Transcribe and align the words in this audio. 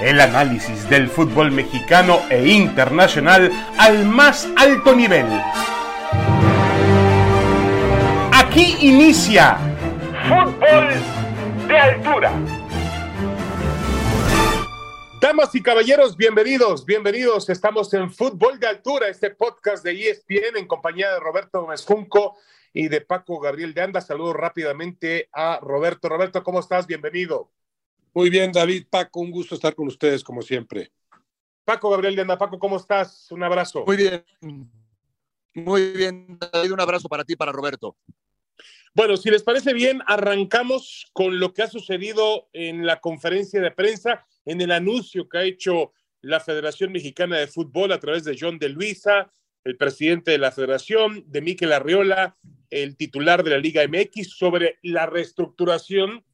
El 0.00 0.20
análisis 0.20 0.88
del 0.88 1.08
fútbol 1.08 1.50
mexicano 1.50 2.20
e 2.30 2.46
internacional 2.46 3.50
al 3.78 4.04
más 4.04 4.48
alto 4.56 4.94
nivel. 4.94 5.26
Aquí 8.32 8.76
inicia 8.80 9.58
Fútbol 10.28 10.88
de 11.66 11.78
Altura. 11.78 12.32
Damas 15.20 15.52
y 15.56 15.62
caballeros, 15.62 16.16
bienvenidos, 16.16 16.86
bienvenidos. 16.86 17.48
Estamos 17.48 17.92
en 17.92 18.12
Fútbol 18.12 18.60
de 18.60 18.68
Altura, 18.68 19.08
este 19.08 19.30
podcast 19.30 19.82
de 19.82 20.10
ESPN 20.10 20.58
en 20.58 20.68
compañía 20.68 21.12
de 21.12 21.18
Roberto 21.18 21.62
Gómez 21.62 21.84
Junco 21.84 22.36
y 22.72 22.86
de 22.86 23.00
Paco 23.00 23.40
Gabriel 23.40 23.74
de 23.74 23.82
Anda. 23.82 24.00
Saludo 24.00 24.32
rápidamente 24.32 25.28
a 25.32 25.58
Roberto. 25.60 26.08
Roberto, 26.08 26.44
¿cómo 26.44 26.60
estás? 26.60 26.86
Bienvenido. 26.86 27.50
Muy 28.14 28.30
bien, 28.30 28.52
David, 28.52 28.86
Paco, 28.90 29.20
un 29.20 29.30
gusto 29.30 29.54
estar 29.54 29.74
con 29.74 29.86
ustedes 29.88 30.24
como 30.24 30.42
siempre. 30.42 30.90
Paco 31.64 31.90
Gabriel 31.90 32.16
de 32.16 32.22
Anda, 32.22 32.38
Paco, 32.38 32.58
¿cómo 32.58 32.76
estás? 32.76 33.30
Un 33.30 33.42
abrazo. 33.42 33.84
Muy 33.86 33.96
bien. 33.96 34.24
Muy 35.54 35.92
bien, 35.92 36.38
David, 36.52 36.72
un 36.72 36.80
abrazo 36.80 37.08
para 37.08 37.24
ti, 37.24 37.36
para 37.36 37.52
Roberto. 37.52 37.96
Bueno, 38.94 39.16
si 39.16 39.30
les 39.30 39.42
parece 39.42 39.74
bien, 39.74 40.00
arrancamos 40.06 41.06
con 41.12 41.38
lo 41.38 41.52
que 41.52 41.62
ha 41.62 41.68
sucedido 41.68 42.48
en 42.52 42.86
la 42.86 43.00
conferencia 43.00 43.60
de 43.60 43.70
prensa, 43.70 44.26
en 44.44 44.60
el 44.60 44.72
anuncio 44.72 45.28
que 45.28 45.38
ha 45.38 45.44
hecho 45.44 45.92
la 46.20 46.40
Federación 46.40 46.90
Mexicana 46.92 47.36
de 47.36 47.46
Fútbol 47.46 47.92
a 47.92 48.00
través 48.00 48.24
de 48.24 48.36
John 48.38 48.58
de 48.58 48.70
Luisa, 48.70 49.32
el 49.64 49.76
presidente 49.76 50.30
de 50.30 50.38
la 50.38 50.52
Federación, 50.52 51.24
de 51.26 51.42
Miquel 51.42 51.72
Arriola, 51.72 52.36
el 52.70 52.96
titular 52.96 53.44
de 53.44 53.50
la 53.50 53.58
Liga 53.58 53.86
MX, 53.86 54.30
sobre 54.30 54.78
la 54.82 55.06
reestructuración 55.06 56.24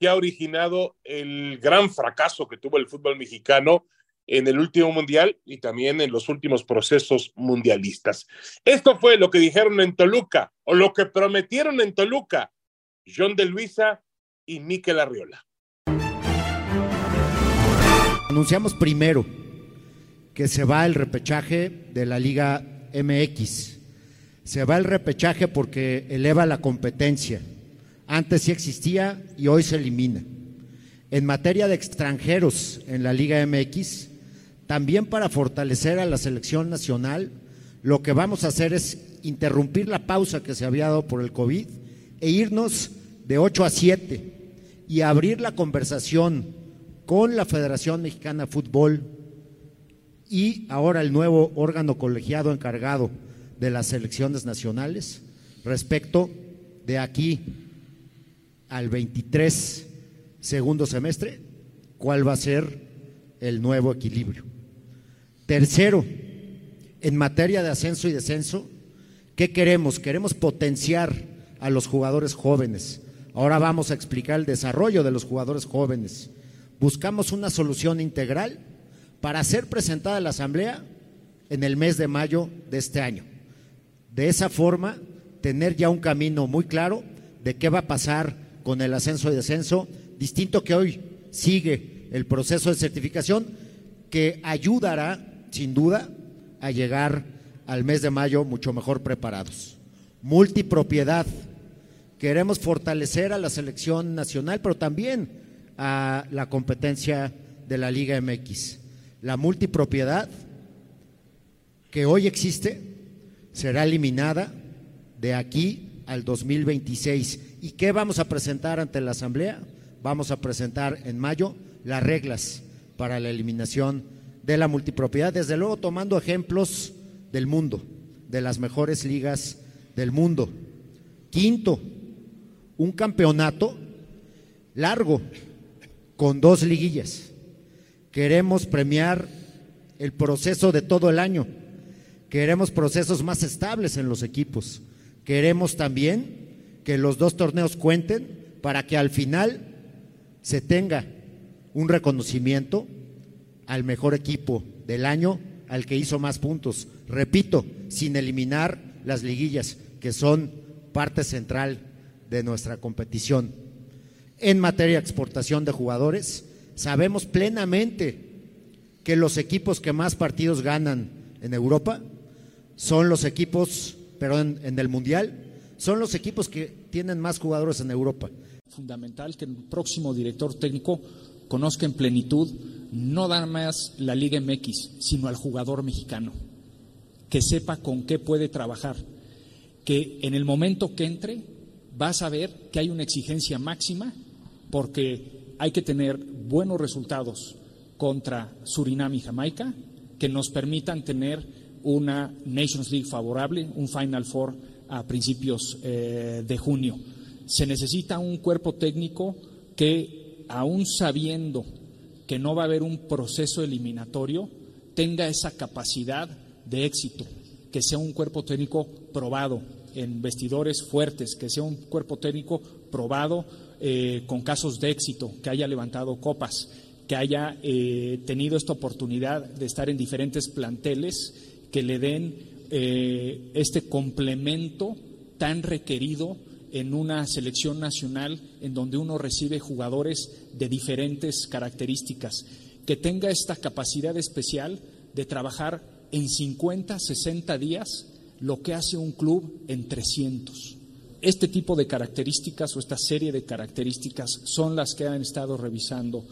que 0.00 0.08
ha 0.08 0.14
originado 0.14 0.96
el 1.04 1.58
gran 1.58 1.90
fracaso 1.90 2.48
que 2.48 2.56
tuvo 2.56 2.78
el 2.78 2.88
fútbol 2.88 3.18
mexicano 3.18 3.86
en 4.26 4.48
el 4.48 4.58
último 4.58 4.90
mundial 4.92 5.38
y 5.44 5.58
también 5.58 6.00
en 6.00 6.10
los 6.10 6.30
últimos 6.30 6.64
procesos 6.64 7.32
mundialistas. 7.36 8.26
Esto 8.64 8.98
fue 8.98 9.18
lo 9.18 9.28
que 9.28 9.38
dijeron 9.38 9.78
en 9.80 9.94
Toluca 9.94 10.54
o 10.64 10.74
lo 10.74 10.94
que 10.94 11.04
prometieron 11.04 11.80
en 11.82 11.94
Toluca 11.94 12.50
John 13.06 13.36
de 13.36 13.44
Luisa 13.44 14.02
y 14.46 14.60
Miquel 14.60 15.00
Arriola. 15.00 15.44
Anunciamos 18.30 18.72
primero 18.72 19.26
que 20.32 20.48
se 20.48 20.64
va 20.64 20.86
el 20.86 20.94
repechaje 20.94 21.68
de 21.68 22.06
la 22.06 22.18
Liga 22.18 22.62
MX. 22.94 23.78
Se 24.44 24.64
va 24.64 24.78
el 24.78 24.84
repechaje 24.84 25.48
porque 25.48 26.06
eleva 26.08 26.46
la 26.46 26.58
competencia. 26.58 27.42
Antes 28.10 28.42
sí 28.42 28.50
existía 28.50 29.22
y 29.38 29.46
hoy 29.46 29.62
se 29.62 29.76
elimina. 29.76 30.24
En 31.12 31.24
materia 31.24 31.68
de 31.68 31.76
extranjeros 31.76 32.80
en 32.88 33.04
la 33.04 33.12
Liga 33.12 33.46
MX, 33.46 34.08
también 34.66 35.06
para 35.06 35.28
fortalecer 35.28 36.00
a 36.00 36.06
la 36.06 36.18
selección 36.18 36.70
nacional, 36.70 37.30
lo 37.82 38.02
que 38.02 38.12
vamos 38.12 38.42
a 38.42 38.48
hacer 38.48 38.72
es 38.72 38.98
interrumpir 39.22 39.86
la 39.86 40.08
pausa 40.08 40.42
que 40.42 40.56
se 40.56 40.64
había 40.64 40.86
dado 40.86 41.06
por 41.06 41.22
el 41.22 41.30
COVID 41.30 41.68
e 42.20 42.30
irnos 42.30 42.90
de 43.28 43.38
8 43.38 43.64
a 43.64 43.70
7 43.70 44.34
y 44.88 45.02
abrir 45.02 45.40
la 45.40 45.52
conversación 45.52 46.56
con 47.06 47.36
la 47.36 47.44
Federación 47.44 48.02
Mexicana 48.02 48.46
de 48.46 48.50
Fútbol 48.50 49.04
y 50.28 50.66
ahora 50.68 51.00
el 51.00 51.12
nuevo 51.12 51.52
órgano 51.54 51.96
colegiado 51.96 52.52
encargado 52.52 53.08
de 53.60 53.70
las 53.70 53.86
selecciones 53.86 54.44
nacionales 54.44 55.22
respecto 55.64 56.28
de 56.84 56.98
aquí 56.98 57.68
al 58.70 58.88
23 58.88 59.88
segundo 60.40 60.86
semestre, 60.86 61.40
cuál 61.98 62.26
va 62.26 62.32
a 62.32 62.36
ser 62.36 62.88
el 63.40 63.62
nuevo 63.62 63.92
equilibrio. 63.92 64.44
Tercero, 65.46 66.04
en 67.00 67.16
materia 67.16 67.62
de 67.62 67.70
ascenso 67.70 68.08
y 68.08 68.12
descenso, 68.12 68.68
¿qué 69.36 69.52
queremos? 69.52 70.00
Queremos 70.00 70.34
potenciar 70.34 71.24
a 71.60 71.70
los 71.70 71.86
jugadores 71.86 72.34
jóvenes. 72.34 73.02
Ahora 73.34 73.58
vamos 73.58 73.90
a 73.90 73.94
explicar 73.94 74.40
el 74.40 74.46
desarrollo 74.46 75.02
de 75.02 75.10
los 75.10 75.24
jugadores 75.24 75.64
jóvenes. 75.64 76.30
Buscamos 76.78 77.32
una 77.32 77.50
solución 77.50 78.00
integral 78.00 78.58
para 79.20 79.44
ser 79.44 79.66
presentada 79.66 80.16
a 80.16 80.20
la 80.20 80.30
Asamblea 80.30 80.84
en 81.50 81.64
el 81.64 81.76
mes 81.76 81.96
de 81.96 82.08
mayo 82.08 82.48
de 82.70 82.78
este 82.78 83.00
año. 83.00 83.24
De 84.14 84.28
esa 84.28 84.48
forma, 84.48 84.98
tener 85.42 85.76
ya 85.76 85.90
un 85.90 85.98
camino 85.98 86.46
muy 86.46 86.64
claro 86.64 87.04
de 87.44 87.56
qué 87.56 87.68
va 87.68 87.80
a 87.80 87.86
pasar 87.86 88.49
con 88.70 88.82
el 88.82 88.94
ascenso 88.94 89.32
y 89.32 89.34
descenso, 89.34 89.88
distinto 90.16 90.62
que 90.62 90.76
hoy 90.76 91.00
sigue 91.32 92.06
el 92.12 92.24
proceso 92.24 92.70
de 92.70 92.76
certificación 92.76 93.44
que 94.10 94.38
ayudará 94.44 95.18
sin 95.50 95.74
duda, 95.74 96.08
a 96.60 96.70
llegar 96.70 97.24
al 97.66 97.82
mes 97.82 98.00
de 98.00 98.10
mayo 98.10 98.44
mucho 98.44 98.72
mejor 98.72 99.02
preparados. 99.02 99.76
Multipropiedad. 100.22 101.26
Queremos 102.20 102.60
fortalecer 102.60 103.32
a 103.32 103.38
la 103.38 103.50
selección 103.50 104.14
nacional, 104.14 104.60
pero 104.60 104.76
también 104.76 105.28
a 105.76 106.28
la 106.30 106.48
competencia 106.48 107.32
de 107.66 107.76
la 107.76 107.90
Liga 107.90 108.20
MX. 108.20 108.78
La 109.20 109.36
multipropiedad 109.36 110.28
que 111.90 112.06
hoy 112.06 112.28
existe 112.28 112.80
será 113.52 113.82
eliminada 113.82 114.52
de 115.20 115.34
aquí 115.34 116.04
al 116.06 116.24
2026. 116.24 117.49
¿Y 117.60 117.72
qué 117.72 117.92
vamos 117.92 118.18
a 118.18 118.28
presentar 118.28 118.80
ante 118.80 119.00
la 119.00 119.10
Asamblea? 119.10 119.60
Vamos 120.02 120.30
a 120.30 120.40
presentar 120.40 120.98
en 121.04 121.18
mayo 121.18 121.54
las 121.84 122.02
reglas 122.02 122.62
para 122.96 123.20
la 123.20 123.28
eliminación 123.28 124.04
de 124.42 124.56
la 124.56 124.66
multipropiedad, 124.66 125.32
desde 125.32 125.58
luego 125.58 125.76
tomando 125.76 126.16
ejemplos 126.16 126.94
del 127.32 127.46
mundo, 127.46 127.82
de 128.28 128.40
las 128.40 128.58
mejores 128.58 129.04
ligas 129.04 129.58
del 129.94 130.10
mundo. 130.10 130.48
Quinto, 131.28 131.80
un 132.78 132.92
campeonato 132.92 133.76
largo 134.74 135.20
con 136.16 136.40
dos 136.40 136.62
liguillas. 136.62 137.30
Queremos 138.10 138.66
premiar 138.66 139.28
el 139.98 140.12
proceso 140.12 140.72
de 140.72 140.80
todo 140.80 141.10
el 141.10 141.18
año. 141.18 141.46
Queremos 142.30 142.70
procesos 142.70 143.22
más 143.22 143.42
estables 143.42 143.98
en 143.98 144.08
los 144.08 144.22
equipos. 144.22 144.80
Queremos 145.24 145.76
también 145.76 146.39
que 146.84 146.98
los 146.98 147.18
dos 147.18 147.36
torneos 147.36 147.76
cuenten 147.76 148.40
para 148.62 148.86
que 148.86 148.96
al 148.96 149.10
final 149.10 149.60
se 150.42 150.60
tenga 150.60 151.06
un 151.74 151.88
reconocimiento 151.88 152.86
al 153.66 153.84
mejor 153.84 154.14
equipo 154.14 154.64
del 154.86 155.06
año, 155.06 155.38
al 155.68 155.86
que 155.86 155.96
hizo 155.96 156.18
más 156.18 156.38
puntos. 156.38 156.88
Repito, 157.08 157.64
sin 157.88 158.16
eliminar 158.16 158.78
las 159.04 159.22
liguillas, 159.22 159.76
que 160.00 160.12
son 160.12 160.50
parte 160.92 161.24
central 161.24 161.78
de 162.28 162.42
nuestra 162.42 162.78
competición. 162.78 163.52
En 164.38 164.58
materia 164.58 164.96
de 164.96 165.02
exportación 165.02 165.64
de 165.64 165.72
jugadores, 165.72 166.44
sabemos 166.74 167.26
plenamente 167.26 168.30
que 169.04 169.16
los 169.16 169.36
equipos 169.36 169.80
que 169.80 169.92
más 169.92 170.14
partidos 170.14 170.62
ganan 170.62 171.10
en 171.42 171.54
Europa 171.54 172.00
son 172.76 173.08
los 173.08 173.24
equipos, 173.24 173.96
pero 174.18 174.40
en, 174.40 174.58
en 174.62 174.78
el 174.78 174.88
Mundial, 174.88 175.49
son 175.80 175.98
los 175.98 176.14
equipos 176.14 176.50
que 176.50 176.66
tienen 176.90 177.18
más 177.18 177.38
jugadores 177.38 177.80
en 177.80 177.90
Europa. 177.90 178.28
Fundamental 178.68 179.34
que 179.34 179.46
el 179.46 179.56
próximo 179.56 180.12
director 180.12 180.54
técnico 180.54 181.00
conozca 181.48 181.86
en 181.86 181.94
plenitud 181.94 182.50
no 182.92 183.28
nada 183.28 183.46
más 183.46 183.94
la 183.98 184.14
Liga 184.14 184.38
MX, 184.40 184.98
sino 185.00 185.26
al 185.26 185.36
jugador 185.36 185.82
mexicano, 185.82 186.32
que 187.30 187.40
sepa 187.40 187.78
con 187.78 188.02
qué 188.02 188.18
puede 188.18 188.50
trabajar, 188.50 188.94
que 189.84 190.18
en 190.20 190.34
el 190.34 190.44
momento 190.44 190.94
que 190.94 191.06
entre 191.06 191.44
va 192.00 192.08
a 192.08 192.14
saber 192.14 192.68
que 192.70 192.80
hay 192.80 192.90
una 192.90 193.02
exigencia 193.02 193.58
máxima 193.58 194.12
porque 194.70 195.54
hay 195.58 195.70
que 195.70 195.82
tener 195.82 196.18
buenos 196.18 196.78
resultados 196.78 197.56
contra 197.96 198.52
Surinam 198.64 199.14
y 199.14 199.20
Jamaica 199.20 199.72
que 200.18 200.28
nos 200.28 200.50
permitan 200.50 201.04
tener 201.04 201.42
una 201.82 202.34
Nations 202.44 202.90
League 202.90 203.08
favorable, 203.08 203.66
un 203.74 203.88
Final 203.88 204.26
Four 204.26 204.69
a 204.90 205.06
principios 205.06 205.78
eh, 205.82 206.44
de 206.46 206.58
junio. 206.58 206.98
Se 207.46 207.66
necesita 207.66 208.18
un 208.18 208.38
cuerpo 208.38 208.74
técnico 208.74 209.36
que, 209.76 210.44
aún 210.48 210.84
sabiendo 210.84 211.64
que 212.26 212.38
no 212.38 212.54
va 212.54 212.62
a 212.62 212.66
haber 212.66 212.82
un 212.82 213.08
proceso 213.08 213.62
eliminatorio, 213.62 214.48
tenga 214.94 215.26
esa 215.26 215.52
capacidad 215.52 216.28
de 216.66 216.84
éxito, 216.84 217.24
que 217.72 217.82
sea 217.82 217.98
un 217.98 218.12
cuerpo 218.12 218.44
técnico 218.44 218.86
probado 219.12 219.62
en 219.94 220.22
vestidores 220.22 220.82
fuertes, 220.82 221.34
que 221.34 221.50
sea 221.50 221.62
un 221.62 221.76
cuerpo 221.76 222.18
técnico 222.18 222.60
probado 222.90 223.44
eh, 223.80 224.24
con 224.26 224.42
casos 224.42 224.78
de 224.78 224.90
éxito, 224.90 225.32
que 225.42 225.50
haya 225.50 225.66
levantado 225.66 226.20
copas, 226.20 226.68
que 227.08 227.16
haya 227.16 227.58
eh, 227.62 228.20
tenido 228.26 228.56
esta 228.56 228.74
oportunidad 228.74 229.44
de 229.44 229.66
estar 229.66 229.88
en 229.90 229.96
diferentes 229.96 230.48
planteles 230.48 231.34
que 231.72 231.82
le 231.82 231.98
den 231.98 232.59
eh, 232.70 233.50
este 233.54 233.82
complemento 233.82 234.96
tan 235.38 235.62
requerido 235.62 236.36
en 236.72 236.94
una 236.94 237.26
selección 237.26 237.80
nacional 237.80 238.40
en 238.60 238.74
donde 238.74 238.96
uno 238.96 239.18
recibe 239.18 239.58
jugadores 239.58 240.46
de 240.52 240.68
diferentes 240.68 241.46
características, 241.48 242.44
que 242.86 242.96
tenga 242.96 243.30
esta 243.30 243.56
capacidad 243.56 244.16
especial 244.16 244.78
de 245.14 245.24
trabajar 245.24 245.82
en 246.12 246.28
50, 246.28 246.98
60 246.98 247.58
días 247.58 248.06
lo 248.40 248.62
que 248.62 248.74
hace 248.74 248.96
un 248.96 249.12
club 249.12 249.64
en 249.68 249.88
300. 249.88 250.76
Este 251.22 251.48
tipo 251.48 251.76
de 251.76 251.86
características 251.86 252.74
o 252.76 252.78
esta 252.78 252.96
serie 252.96 253.30
de 253.30 253.44
características 253.44 254.30
son 254.44 254.74
las 254.74 254.94
que 254.94 255.06
han 255.06 255.20
estado 255.20 255.56
revisando 255.58 256.24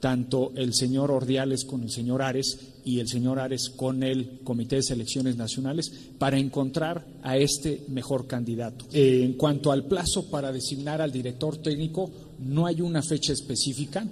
tanto 0.00 0.52
el 0.56 0.74
señor 0.74 1.10
Ordiales 1.10 1.64
con 1.64 1.82
el 1.82 1.90
señor 1.90 2.22
Ares 2.22 2.58
y 2.84 3.00
el 3.00 3.08
señor 3.08 3.38
Ares 3.38 3.70
con 3.70 4.02
el 4.02 4.40
Comité 4.44 4.76
de 4.76 4.82
Selecciones 4.82 5.36
Nacionales 5.36 5.90
para 6.18 6.38
encontrar 6.38 7.06
a 7.22 7.36
este 7.36 7.82
mejor 7.88 8.26
candidato. 8.26 8.86
Eh, 8.92 9.22
en 9.24 9.34
cuanto 9.34 9.72
al 9.72 9.84
plazo 9.84 10.30
para 10.30 10.52
designar 10.52 11.00
al 11.00 11.12
director 11.12 11.56
técnico, 11.58 12.10
no 12.40 12.66
hay 12.66 12.80
una 12.80 13.02
fecha 13.02 13.32
específica. 13.32 14.06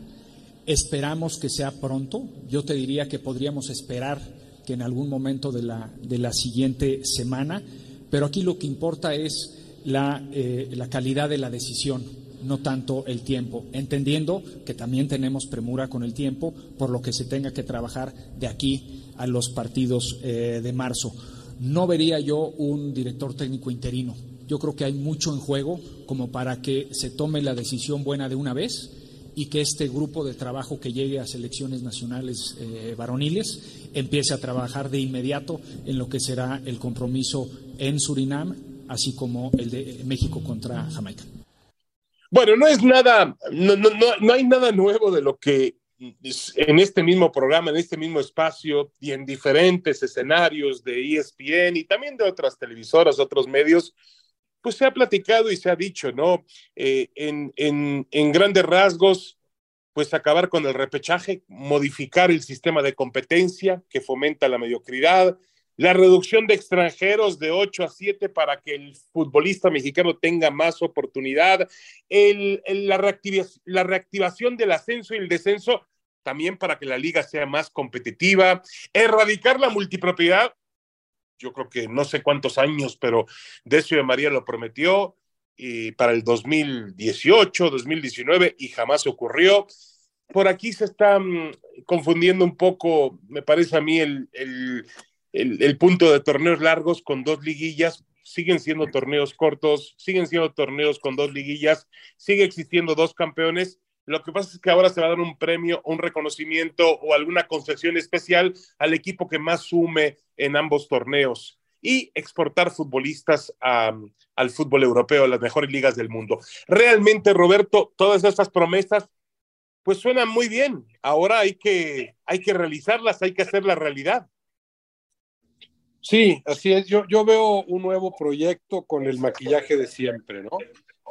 Esperamos 0.67 1.39
que 1.39 1.51
sea 1.51 1.73
pronto. 1.73 2.25
Yo 2.49 2.65
te 2.65 2.75
diría 2.75 3.09
que 3.09 3.19
podríamos 3.19 3.69
esperar 3.71 4.21
que 4.65 4.73
en 4.73 4.83
algún 4.83 5.09
momento 5.09 5.53
de 5.53 5.63
la, 5.63 5.93
de 6.03 6.19
la 6.19 6.33
siguiente 6.33 7.03
semana, 7.05 7.63
pero 8.11 8.27
aquí 8.27 8.43
lo 8.43 8.59
que 8.59 8.67
importa 8.67 9.15
es 9.15 9.59
la, 9.85 10.27
eh, 10.33 10.71
la 10.73 10.89
calidad 10.89 11.29
de 11.29 11.37
la 11.37 11.51
decisión 11.51 12.24
no 12.45 12.59
tanto 12.59 13.05
el 13.07 13.23
tiempo, 13.23 13.65
entendiendo 13.73 14.43
que 14.65 14.75
también 14.75 15.09
tenemos 15.09 15.47
premura 15.47 15.89
con 15.89 16.05
el 16.05 16.15
tiempo, 16.15 16.53
por 16.79 16.91
lo 16.91 17.01
que 17.01 17.13
se 17.13 17.25
tenga 17.25 17.53
que 17.53 17.63
trabajar 17.63 18.15
de 18.39 18.47
aquí 18.47 19.03
a 19.17 19.27
los 19.27 19.51
partidos 19.51 20.19
eh, 20.23 20.61
de 20.63 20.73
marzo. 20.73 21.15
No 21.61 21.87
vería 21.87 22.21
yo 22.21 22.49
un 22.59 22.93
director 22.93 23.35
técnico 23.35 23.71
interino. 23.71 24.15
Yo 24.47 24.59
creo 24.59 24.77
que 24.77 24.85
hay 24.85 24.93
mucho 24.93 25.33
en 25.33 25.41
juego 25.41 25.81
como 26.07 26.29
para 26.29 26.61
que 26.61 26.89
se 26.93 27.11
tome 27.11 27.41
la 27.41 27.55
decisión 27.55 28.05
buena 28.05 28.29
de 28.29 28.35
una 28.35 28.53
vez 28.53 28.91
y 29.37 29.47
que 29.47 29.61
este 29.61 29.89
grupo 29.89 30.25
de 30.25 30.35
trabajo 30.35 30.79
que 30.79 30.93
llegue 30.93 31.19
a 31.19 31.27
selecciones 31.27 31.83
nacionales 31.83 32.57
eh, 32.61 32.95
varoniles 32.97 33.61
empiece 33.95 34.35
a 34.35 34.39
trabajar 34.39 34.91
de 34.91 35.01
inmediato 35.01 35.61
en 35.87 35.99
lo 35.99 36.09
que 36.09 36.21
será 36.21 36.61
el 36.65 36.79
compromiso 36.79 37.49
en 37.79 37.99
Surinam, 37.99 38.55
así 38.89 39.13
como 39.13 39.51
el 39.57 39.71
de 39.71 40.03
México 40.05 40.41
contra 40.41 40.89
Jamaica. 40.91 41.25
Bueno, 42.35 42.57
no 42.57 42.67
es 42.67 42.83
nada, 42.83 43.37
no, 43.53 43.77
no, 43.77 43.91
no, 44.21 44.33
hay 44.33 44.43
nada 44.43 44.73
nuevo 44.73 45.13
de 45.13 45.23
lo 45.23 45.39
que 45.39 45.77
en 46.01 46.81
este 46.81 47.05
mismo 47.05 47.31
programa, 47.31 47.71
en 47.71 47.77
este 47.77 47.97
mismo 47.97 48.19
espacio 48.19 48.91
y 48.99 49.13
en 49.13 49.25
diferentes 49.25 50.03
escenarios 50.03 50.83
de 50.83 51.15
ESPN 51.15 51.77
y 51.77 51.85
también 51.85 52.17
de 52.17 52.25
otras 52.25 52.59
televisoras, 52.59 53.21
otros 53.21 53.47
medios, 53.47 53.95
pues 54.61 54.75
se 54.75 54.85
ha 54.85 54.93
platicado 54.93 55.49
y 55.49 55.57
se 55.57 55.71
ha 55.71 55.77
dicho, 55.77 56.11
¿no? 56.11 56.45
Eh, 56.75 57.09
en, 57.15 57.53
en, 57.55 58.09
en 58.11 58.33
grandes 58.33 58.65
rasgos, 58.65 59.39
pues 59.93 60.13
acabar 60.13 60.49
con 60.49 60.67
el 60.67 60.75
repechaje, 60.75 61.45
modificar 61.47 62.33
el 62.33 62.43
sistema 62.43 62.83
de 62.83 62.97
competencia 62.97 63.81
que 63.89 64.01
fomenta 64.01 64.49
la 64.49 64.59
mediocridad, 64.59 65.39
la 65.77 65.93
reducción 65.93 66.47
de 66.47 66.55
extranjeros 66.55 67.39
de 67.39 67.51
8 67.51 67.85
a 67.85 67.89
7 67.89 68.29
para 68.29 68.61
que 68.61 68.75
el 68.75 68.97
futbolista 69.13 69.71
mexicano 69.71 70.17
tenga 70.17 70.51
más 70.51 70.83
oportunidad, 70.83 71.69
el, 72.09 72.63
la, 72.67 73.19
la 73.65 73.83
reactivación 73.83 74.57
del 74.57 74.73
ascenso 74.73 75.15
y 75.15 75.19
el 75.19 75.29
descenso 75.29 75.87
también 76.23 76.57
para 76.57 76.79
que 76.79 76.87
la 76.87 76.97
liga 76.97 77.23
sea 77.23 77.45
más 77.47 77.71
competitiva, 77.71 78.63
erradicar 78.93 79.61
la 79.61 79.69
multipropiedad, 79.69 80.55
yo 81.39 81.53
creo 81.53 81.69
que 81.69 81.89
no 81.89 82.05
sé 82.05 82.23
cuántos 82.23 82.57
años, 82.57 82.97
pero 82.97 83.27
Decio 83.65 83.97
de 83.97 84.03
María 84.03 84.31
lo 84.31 84.45
prometió 84.45 85.17
y 85.57 85.93
para 85.93 86.13
el 86.13 86.25
2018, 86.25 87.71
2019 87.71 88.57
y 88.59 88.69
jamás 88.69 89.07
ocurrió. 89.07 89.67
Por 90.29 90.49
aquí 90.49 90.73
se 90.73 90.87
está 90.87 91.21
confundiendo 91.85 92.45
un 92.45 92.57
poco, 92.57 93.21
me 93.29 93.43
parece 93.43 93.77
a 93.77 93.81
mí, 93.81 94.01
el 94.01 94.87
el, 95.35 95.79
punto 95.79 96.13
de 96.13 96.21
torneos 96.21 96.61
largos 96.61 97.03
con 97.03 97.25
dos 97.25 97.43
liguillas, 97.43 98.05
siguen 98.23 98.61
siendo 98.61 98.87
torneos 98.87 99.35
cortos, 99.35 99.95
siguen 99.99 100.29
siendo 100.29 100.53
torneos 100.53 101.01
con 101.01 101.17
dos 101.17 101.33
liguillas, 101.33 101.89
sigue 102.17 102.45
existiendo 102.45 102.95
dos 102.95 103.15
campeones. 103.15 103.81
Lo 104.07 104.23
que 104.23 104.33
pasa 104.33 104.51
es 104.55 104.61
que 104.61 104.71
ahora 104.71 104.91
se 104.91 105.01
va 105.01 105.09
a 105.09 105.11
dar 105.11 105.21
un 105.21 105.37
premio, 105.37 105.83
un 105.85 105.99
reconocimiento 105.99 106.99
o 107.01 107.15
alguna 107.15 107.49
concesión 107.49 107.97
especial 107.97 108.55
al 108.79 108.95
equipo 108.95 109.29
que 109.29 109.39
más 109.39 109.63
sume 109.63 110.19
en 110.37 110.57
ambos 110.57 110.89
torneos 110.89 111.59
y 111.81 112.13
exportar 112.15 112.71
futbolistas 112.71 113.55
al 113.61 114.51
fútbol 114.51 114.85
europeo, 114.85 115.25
a 115.25 115.29
las 115.29 115.41
mejores 115.41 115.71
ligas 115.71 115.97
del 115.97 116.09
mundo. 116.09 116.39
Realmente, 116.69 117.33
Roberto, 117.33 117.93
todas 117.97 118.25
estas 118.25 118.51
promesas, 118.51 119.11
pues 119.83 119.99
suenan 119.99 120.29
muy 120.29 120.49
bien. 120.49 120.87
Ahora 121.03 121.41
hay 121.41 121.55
que, 121.55 122.17
hay 122.25 122.41
que 122.41 122.55
realizarlas, 122.55 123.21
hay 123.21 123.35
que 123.35 123.43
hacer 123.43 123.65
la 123.65 123.75
realidad. 123.75 124.29
Sí, 126.05 126.43
así 126.45 126.71
es. 126.71 126.87
Yo, 126.87 127.07
yo 127.09 127.25
veo 127.25 127.65
un 127.65 127.81
nuevo 127.81 128.15
proyecto 128.15 128.83
con 128.83 129.07
el 129.07 129.19
maquillaje 129.19 129.79
de 129.79 129.87
siempre, 129.87 130.43
¿no? 130.43 130.51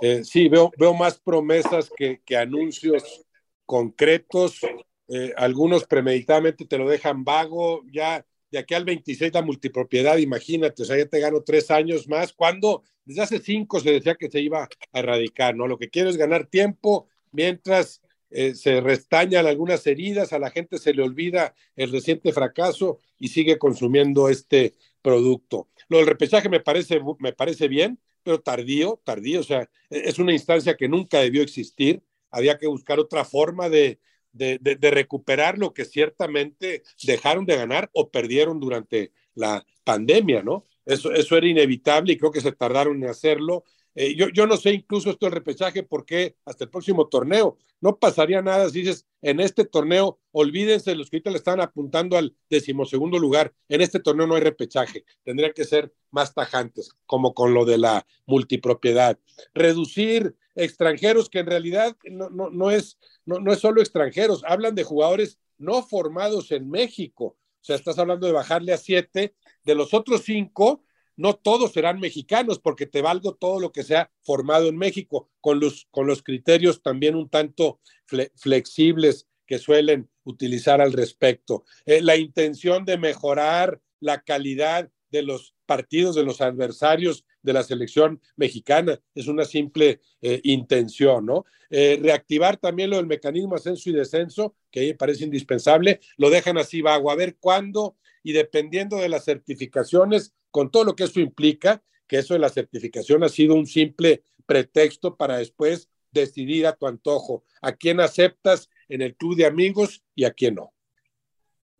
Eh, 0.01 0.23
sí, 0.23 0.47
veo, 0.47 0.71
veo 0.77 0.93
más 0.93 1.19
promesas 1.19 1.89
que, 1.97 2.21
que 2.23 2.37
anuncios 2.37 3.25
concretos. 3.65 4.59
Eh, 5.07 5.33
algunos 5.35 5.85
premeditadamente 5.85 6.65
te 6.65 6.77
lo 6.77 6.87
dejan 6.87 7.23
vago. 7.23 7.81
Ya 7.91 8.23
de 8.51 8.59
aquí 8.59 8.75
al 8.75 8.85
26 8.85 9.33
la 9.33 9.41
multipropiedad, 9.41 10.17
imagínate, 10.17 10.83
o 10.83 10.85
sea, 10.85 10.95
ya 10.95 11.07
te 11.07 11.19
gano 11.19 11.41
tres 11.41 11.71
años 11.71 12.07
más. 12.07 12.31
Cuando 12.31 12.83
desde 13.03 13.23
hace 13.23 13.39
cinco 13.39 13.79
se 13.79 13.93
decía 13.93 14.13
que 14.13 14.29
se 14.29 14.41
iba 14.41 14.63
a 14.63 14.99
erradicar, 14.99 15.55
¿no? 15.55 15.67
Lo 15.67 15.79
que 15.79 15.89
quiero 15.89 16.11
es 16.11 16.17
ganar 16.17 16.45
tiempo 16.45 17.07
mientras 17.31 18.02
eh, 18.33 18.55
se 18.55 18.81
restañan 18.81 19.45
algunas 19.45 19.85
heridas, 19.85 20.33
a 20.33 20.39
la 20.39 20.49
gente 20.49 20.79
se 20.79 20.93
le 20.93 21.03
olvida 21.03 21.53
el 21.75 21.91
reciente 21.91 22.33
fracaso 22.33 22.97
y 23.19 23.27
sigue 23.27 23.57
consumiendo 23.59 24.27
este 24.27 24.73
producto. 25.01 25.69
Lo 25.87 25.97
del 25.97 26.07
repechaje 26.07 26.49
me 26.49 26.59
parece, 26.59 26.99
me 27.19 27.33
parece 27.33 27.67
bien, 27.67 27.99
pero 28.23 28.41
tardío, 28.41 28.99
tardío, 29.03 29.41
o 29.41 29.43
sea, 29.43 29.69
e-, 29.89 30.09
es 30.09 30.17
una 30.17 30.33
instancia 30.33 30.75
que 30.75 30.87
nunca 30.89 31.19
debió 31.19 31.43
existir, 31.43 32.01
había 32.31 32.57
que 32.57 32.67
buscar 32.67 32.99
otra 32.99 33.23
forma 33.23 33.69
de, 33.69 33.99
de, 34.31 34.57
de, 34.59 34.91
recuperar 34.91 35.59
lo 35.59 35.73
que 35.73 35.85
ciertamente 35.85 36.81
dejaron 37.03 37.45
de 37.45 37.55
ganar 37.55 37.91
o 37.93 38.09
perdieron 38.09 38.59
durante 38.59 39.11
la 39.35 39.63
pandemia, 39.83 40.41
¿no? 40.41 40.65
Eso, 40.85 41.11
eso 41.13 41.37
era 41.37 41.47
inevitable 41.47 42.13
y 42.13 42.17
creo 42.17 42.31
que 42.31 42.41
se 42.41 42.51
tardaron 42.51 43.03
en 43.03 43.09
hacerlo 43.09 43.63
eh, 43.95 44.15
yo, 44.15 44.29
yo 44.29 44.47
no 44.47 44.57
sé 44.57 44.71
incluso 44.71 45.09
esto 45.09 45.25
del 45.25 45.33
repechaje 45.33 45.83
porque 45.83 46.35
hasta 46.45 46.63
el 46.63 46.69
próximo 46.69 47.07
torneo 47.07 47.57
no 47.79 47.97
pasaría 47.97 48.41
nada 48.41 48.69
si 48.69 48.79
dices 48.79 49.05
en 49.21 49.39
este 49.39 49.65
torneo, 49.65 50.19
olvídense 50.31 50.95
los 50.95 51.09
que 51.09 51.17
ahorita 51.17 51.31
le 51.31 51.37
están 51.37 51.61
apuntando 51.61 52.17
al 52.17 52.35
decimosegundo 52.49 53.19
lugar, 53.19 53.53
en 53.69 53.81
este 53.81 53.99
torneo 53.99 54.27
no 54.27 54.35
hay 54.35 54.41
repechaje, 54.41 55.05
tendrían 55.23 55.53
que 55.53 55.65
ser 55.65 55.93
más 56.11 56.33
tajantes, 56.33 56.91
como 57.05 57.33
con 57.33 57.53
lo 57.53 57.65
de 57.65 57.77
la 57.77 58.05
multipropiedad. 58.25 59.19
Reducir 59.53 60.35
extranjeros 60.55 61.29
que 61.29 61.39
en 61.39 61.47
realidad 61.47 61.95
no, 62.09 62.29
no, 62.29 62.49
no 62.49 62.71
es, 62.71 62.97
no, 63.25 63.39
no 63.39 63.51
es 63.51 63.59
solo 63.59 63.81
extranjeros, 63.81 64.43
hablan 64.45 64.75
de 64.75 64.83
jugadores 64.83 65.39
no 65.57 65.83
formados 65.83 66.51
en 66.51 66.69
México. 66.69 67.37
O 67.63 67.65
sea, 67.65 67.75
estás 67.75 67.97
hablando 67.97 68.27
de 68.27 68.33
bajarle 68.33 68.73
a 68.73 68.77
siete. 68.77 69.35
De 69.63 69.75
los 69.75 69.93
otros 69.93 70.23
cinco, 70.25 70.83
no 71.15 71.35
todos 71.35 71.73
serán 71.73 71.99
mexicanos, 71.99 72.59
porque 72.59 72.85
te 72.85 73.01
valgo 73.01 73.35
todo 73.35 73.59
lo 73.59 73.71
que 73.71 73.83
sea 73.83 74.11
formado 74.21 74.67
en 74.67 74.77
México, 74.77 75.29
con 75.41 75.59
los, 75.59 75.87
con 75.91 76.07
los 76.07 76.23
criterios 76.23 76.81
también 76.81 77.15
un 77.15 77.29
tanto 77.29 77.79
flexibles 78.35 79.27
que 79.45 79.59
suelen 79.59 80.09
utilizar 80.23 80.81
al 80.81 80.93
respecto. 80.93 81.65
Eh, 81.85 82.01
la 82.01 82.15
intención 82.15 82.85
de 82.85 82.97
mejorar 82.97 83.81
la 83.99 84.21
calidad 84.21 84.89
de 85.09 85.21
los 85.21 85.53
partidos 85.65 86.15
de 86.15 86.23
los 86.23 86.41
adversarios 86.41 87.25
de 87.41 87.53
la 87.53 87.63
selección 87.63 88.21
mexicana 88.35 88.99
es 89.13 89.27
una 89.27 89.45
simple 89.45 90.01
eh, 90.21 90.41
intención, 90.43 91.25
¿no? 91.25 91.45
Eh, 91.69 91.99
reactivar 92.01 92.57
también 92.57 92.89
lo 92.89 92.97
del 92.97 93.07
mecanismo 93.07 93.55
ascenso 93.55 93.89
y 93.89 93.93
descenso, 93.93 94.55
que 94.69 94.81
ahí 94.81 94.93
parece 94.93 95.23
indispensable, 95.23 95.99
lo 96.17 96.29
dejan 96.29 96.57
así 96.57 96.81
vago, 96.81 97.09
a 97.09 97.15
ver 97.15 97.37
cuándo 97.39 97.97
y 98.21 98.31
dependiendo 98.31 98.97
de 98.97 99.09
las 99.09 99.25
certificaciones, 99.25 100.33
con 100.53 100.69
todo 100.69 100.83
lo 100.83 100.95
que 100.95 101.05
eso 101.05 101.19
implica, 101.19 101.83
que 102.07 102.19
eso 102.19 102.35
de 102.35 102.39
la 102.39 102.49
certificación 102.49 103.23
ha 103.23 103.29
sido 103.29 103.55
un 103.55 103.65
simple 103.65 104.23
pretexto 104.45 105.17
para 105.17 105.37
después 105.37 105.89
decidir 106.11 106.67
a 106.67 106.75
tu 106.75 106.85
antojo 106.85 107.43
a 107.59 107.71
quién 107.71 107.99
aceptas 107.99 108.69
en 108.87 109.01
el 109.01 109.15
club 109.15 109.35
de 109.35 109.47
amigos 109.47 110.03
y 110.13 110.25
a 110.25 110.31
quién 110.31 110.53
no. 110.55 110.71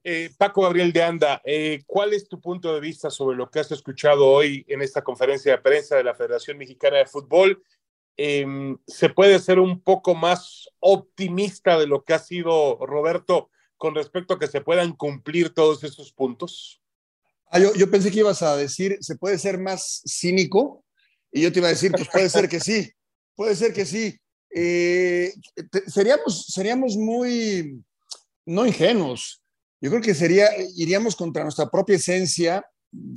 Eh, 0.04 0.32
Paco 0.40 0.64
Gabriel 0.64 0.92
de 0.92 1.04
Anda, 1.04 1.40
eh, 1.46 1.84
¿cuál 1.86 2.14
es 2.14 2.28
tu 2.28 2.42
punto 2.42 2.74
de 2.74 2.82
vista 2.82 3.12
sobre 3.12 3.38
lo 3.38 3.52
que 3.52 3.60
has 3.60 3.72
escuchado 3.72 4.28
hoy 4.28 4.66
en 4.68 4.82
esta 4.82 5.04
conferencia 5.04 5.52
de 5.52 5.62
prensa 5.62 5.96
de 5.96 6.04
la 6.04 6.16
Federación 6.16 6.58
Mexicana 6.58 6.98
de 6.98 7.06
Fútbol? 7.06 7.64
Em, 8.18 8.80
¿Se 8.88 9.10
puede 9.10 9.38
ser 9.38 9.60
un 9.60 9.82
poco 9.82 10.16
más 10.16 10.68
optimista 10.80 11.78
de 11.78 11.86
lo 11.86 12.04
que 12.04 12.14
ha 12.14 12.20
sido 12.20 12.84
Roberto 12.84 13.52
con 13.78 13.94
respecto 13.94 14.34
a 14.34 14.40
que 14.40 14.48
se 14.48 14.62
puedan 14.62 14.94
cumplir 14.94 15.54
todos 15.54 15.84
esos 15.84 16.12
puntos? 16.12 16.83
Ah, 17.56 17.60
yo, 17.60 17.92
pensé 17.92 18.10
que 18.10 18.18
ibas 18.18 18.42
a 18.42 18.58
decir, 18.58 18.98
¿se 19.00 19.16
puede 19.16 19.38
ser 19.38 19.60
más 19.60 20.02
cínico? 20.08 20.84
Y 21.32 21.44
yo 21.44 21.52
te 21.52 21.60
iba 21.60 21.68
a 21.68 21.72
decir, 21.72 21.92
pues 21.92 22.10
puede 22.12 22.28
ser 22.28 22.50
que 22.50 22.60
sí, 22.60 22.92
puede 23.36 23.56
ser 23.56 23.72
que 23.72 23.86
sí. 23.86 24.18
Eh, 24.50 25.32
seríamos, 25.86 26.48
seríamos 26.48 26.98
muy, 26.98 27.80
no 28.48 28.66
ingenuos. 28.66 29.44
Yo 29.80 29.92
creo 29.92 30.02
que 30.02 30.16
sería, 30.16 30.50
iríamos 30.76 31.16
contra 31.16 31.44
nuestra 31.44 31.70
propia 31.70 31.98
esencia, 31.98 32.66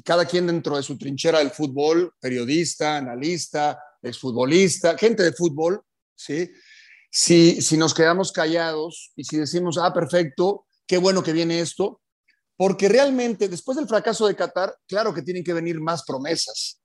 cada 0.04 0.26
quien 0.26 0.46
dentro 0.46 0.76
de 0.76 0.82
su 0.82 0.98
trinchera 0.98 1.38
del 1.38 1.50
fútbol, 1.50 2.12
periodista, 2.20 2.98
analista, 2.98 3.78
exfutbolista, 4.02 4.98
gente 4.98 5.22
de 5.22 5.32
fútbol, 5.32 5.80
¿sí? 6.14 6.50
Si, 7.10 7.62
si 7.62 7.78
nos 7.78 7.94
quedamos 7.94 8.32
callados 8.32 9.12
y 9.16 9.24
si 9.24 9.38
decimos, 9.38 9.78
ah, 9.78 9.94
perfecto, 9.94 10.66
qué 10.86 10.98
bueno 10.98 11.22
que 11.22 11.32
viene 11.32 11.60
esto, 11.60 12.02
porque 12.56 12.88
realmente 12.88 13.48
después 13.48 13.76
del 13.76 13.88
fracaso 13.88 14.26
de 14.26 14.34
Qatar, 14.34 14.74
claro 14.86 15.12
que 15.12 15.22
tienen 15.22 15.44
que 15.44 15.52
venir 15.52 15.80
más 15.80 16.04
promesas, 16.04 16.80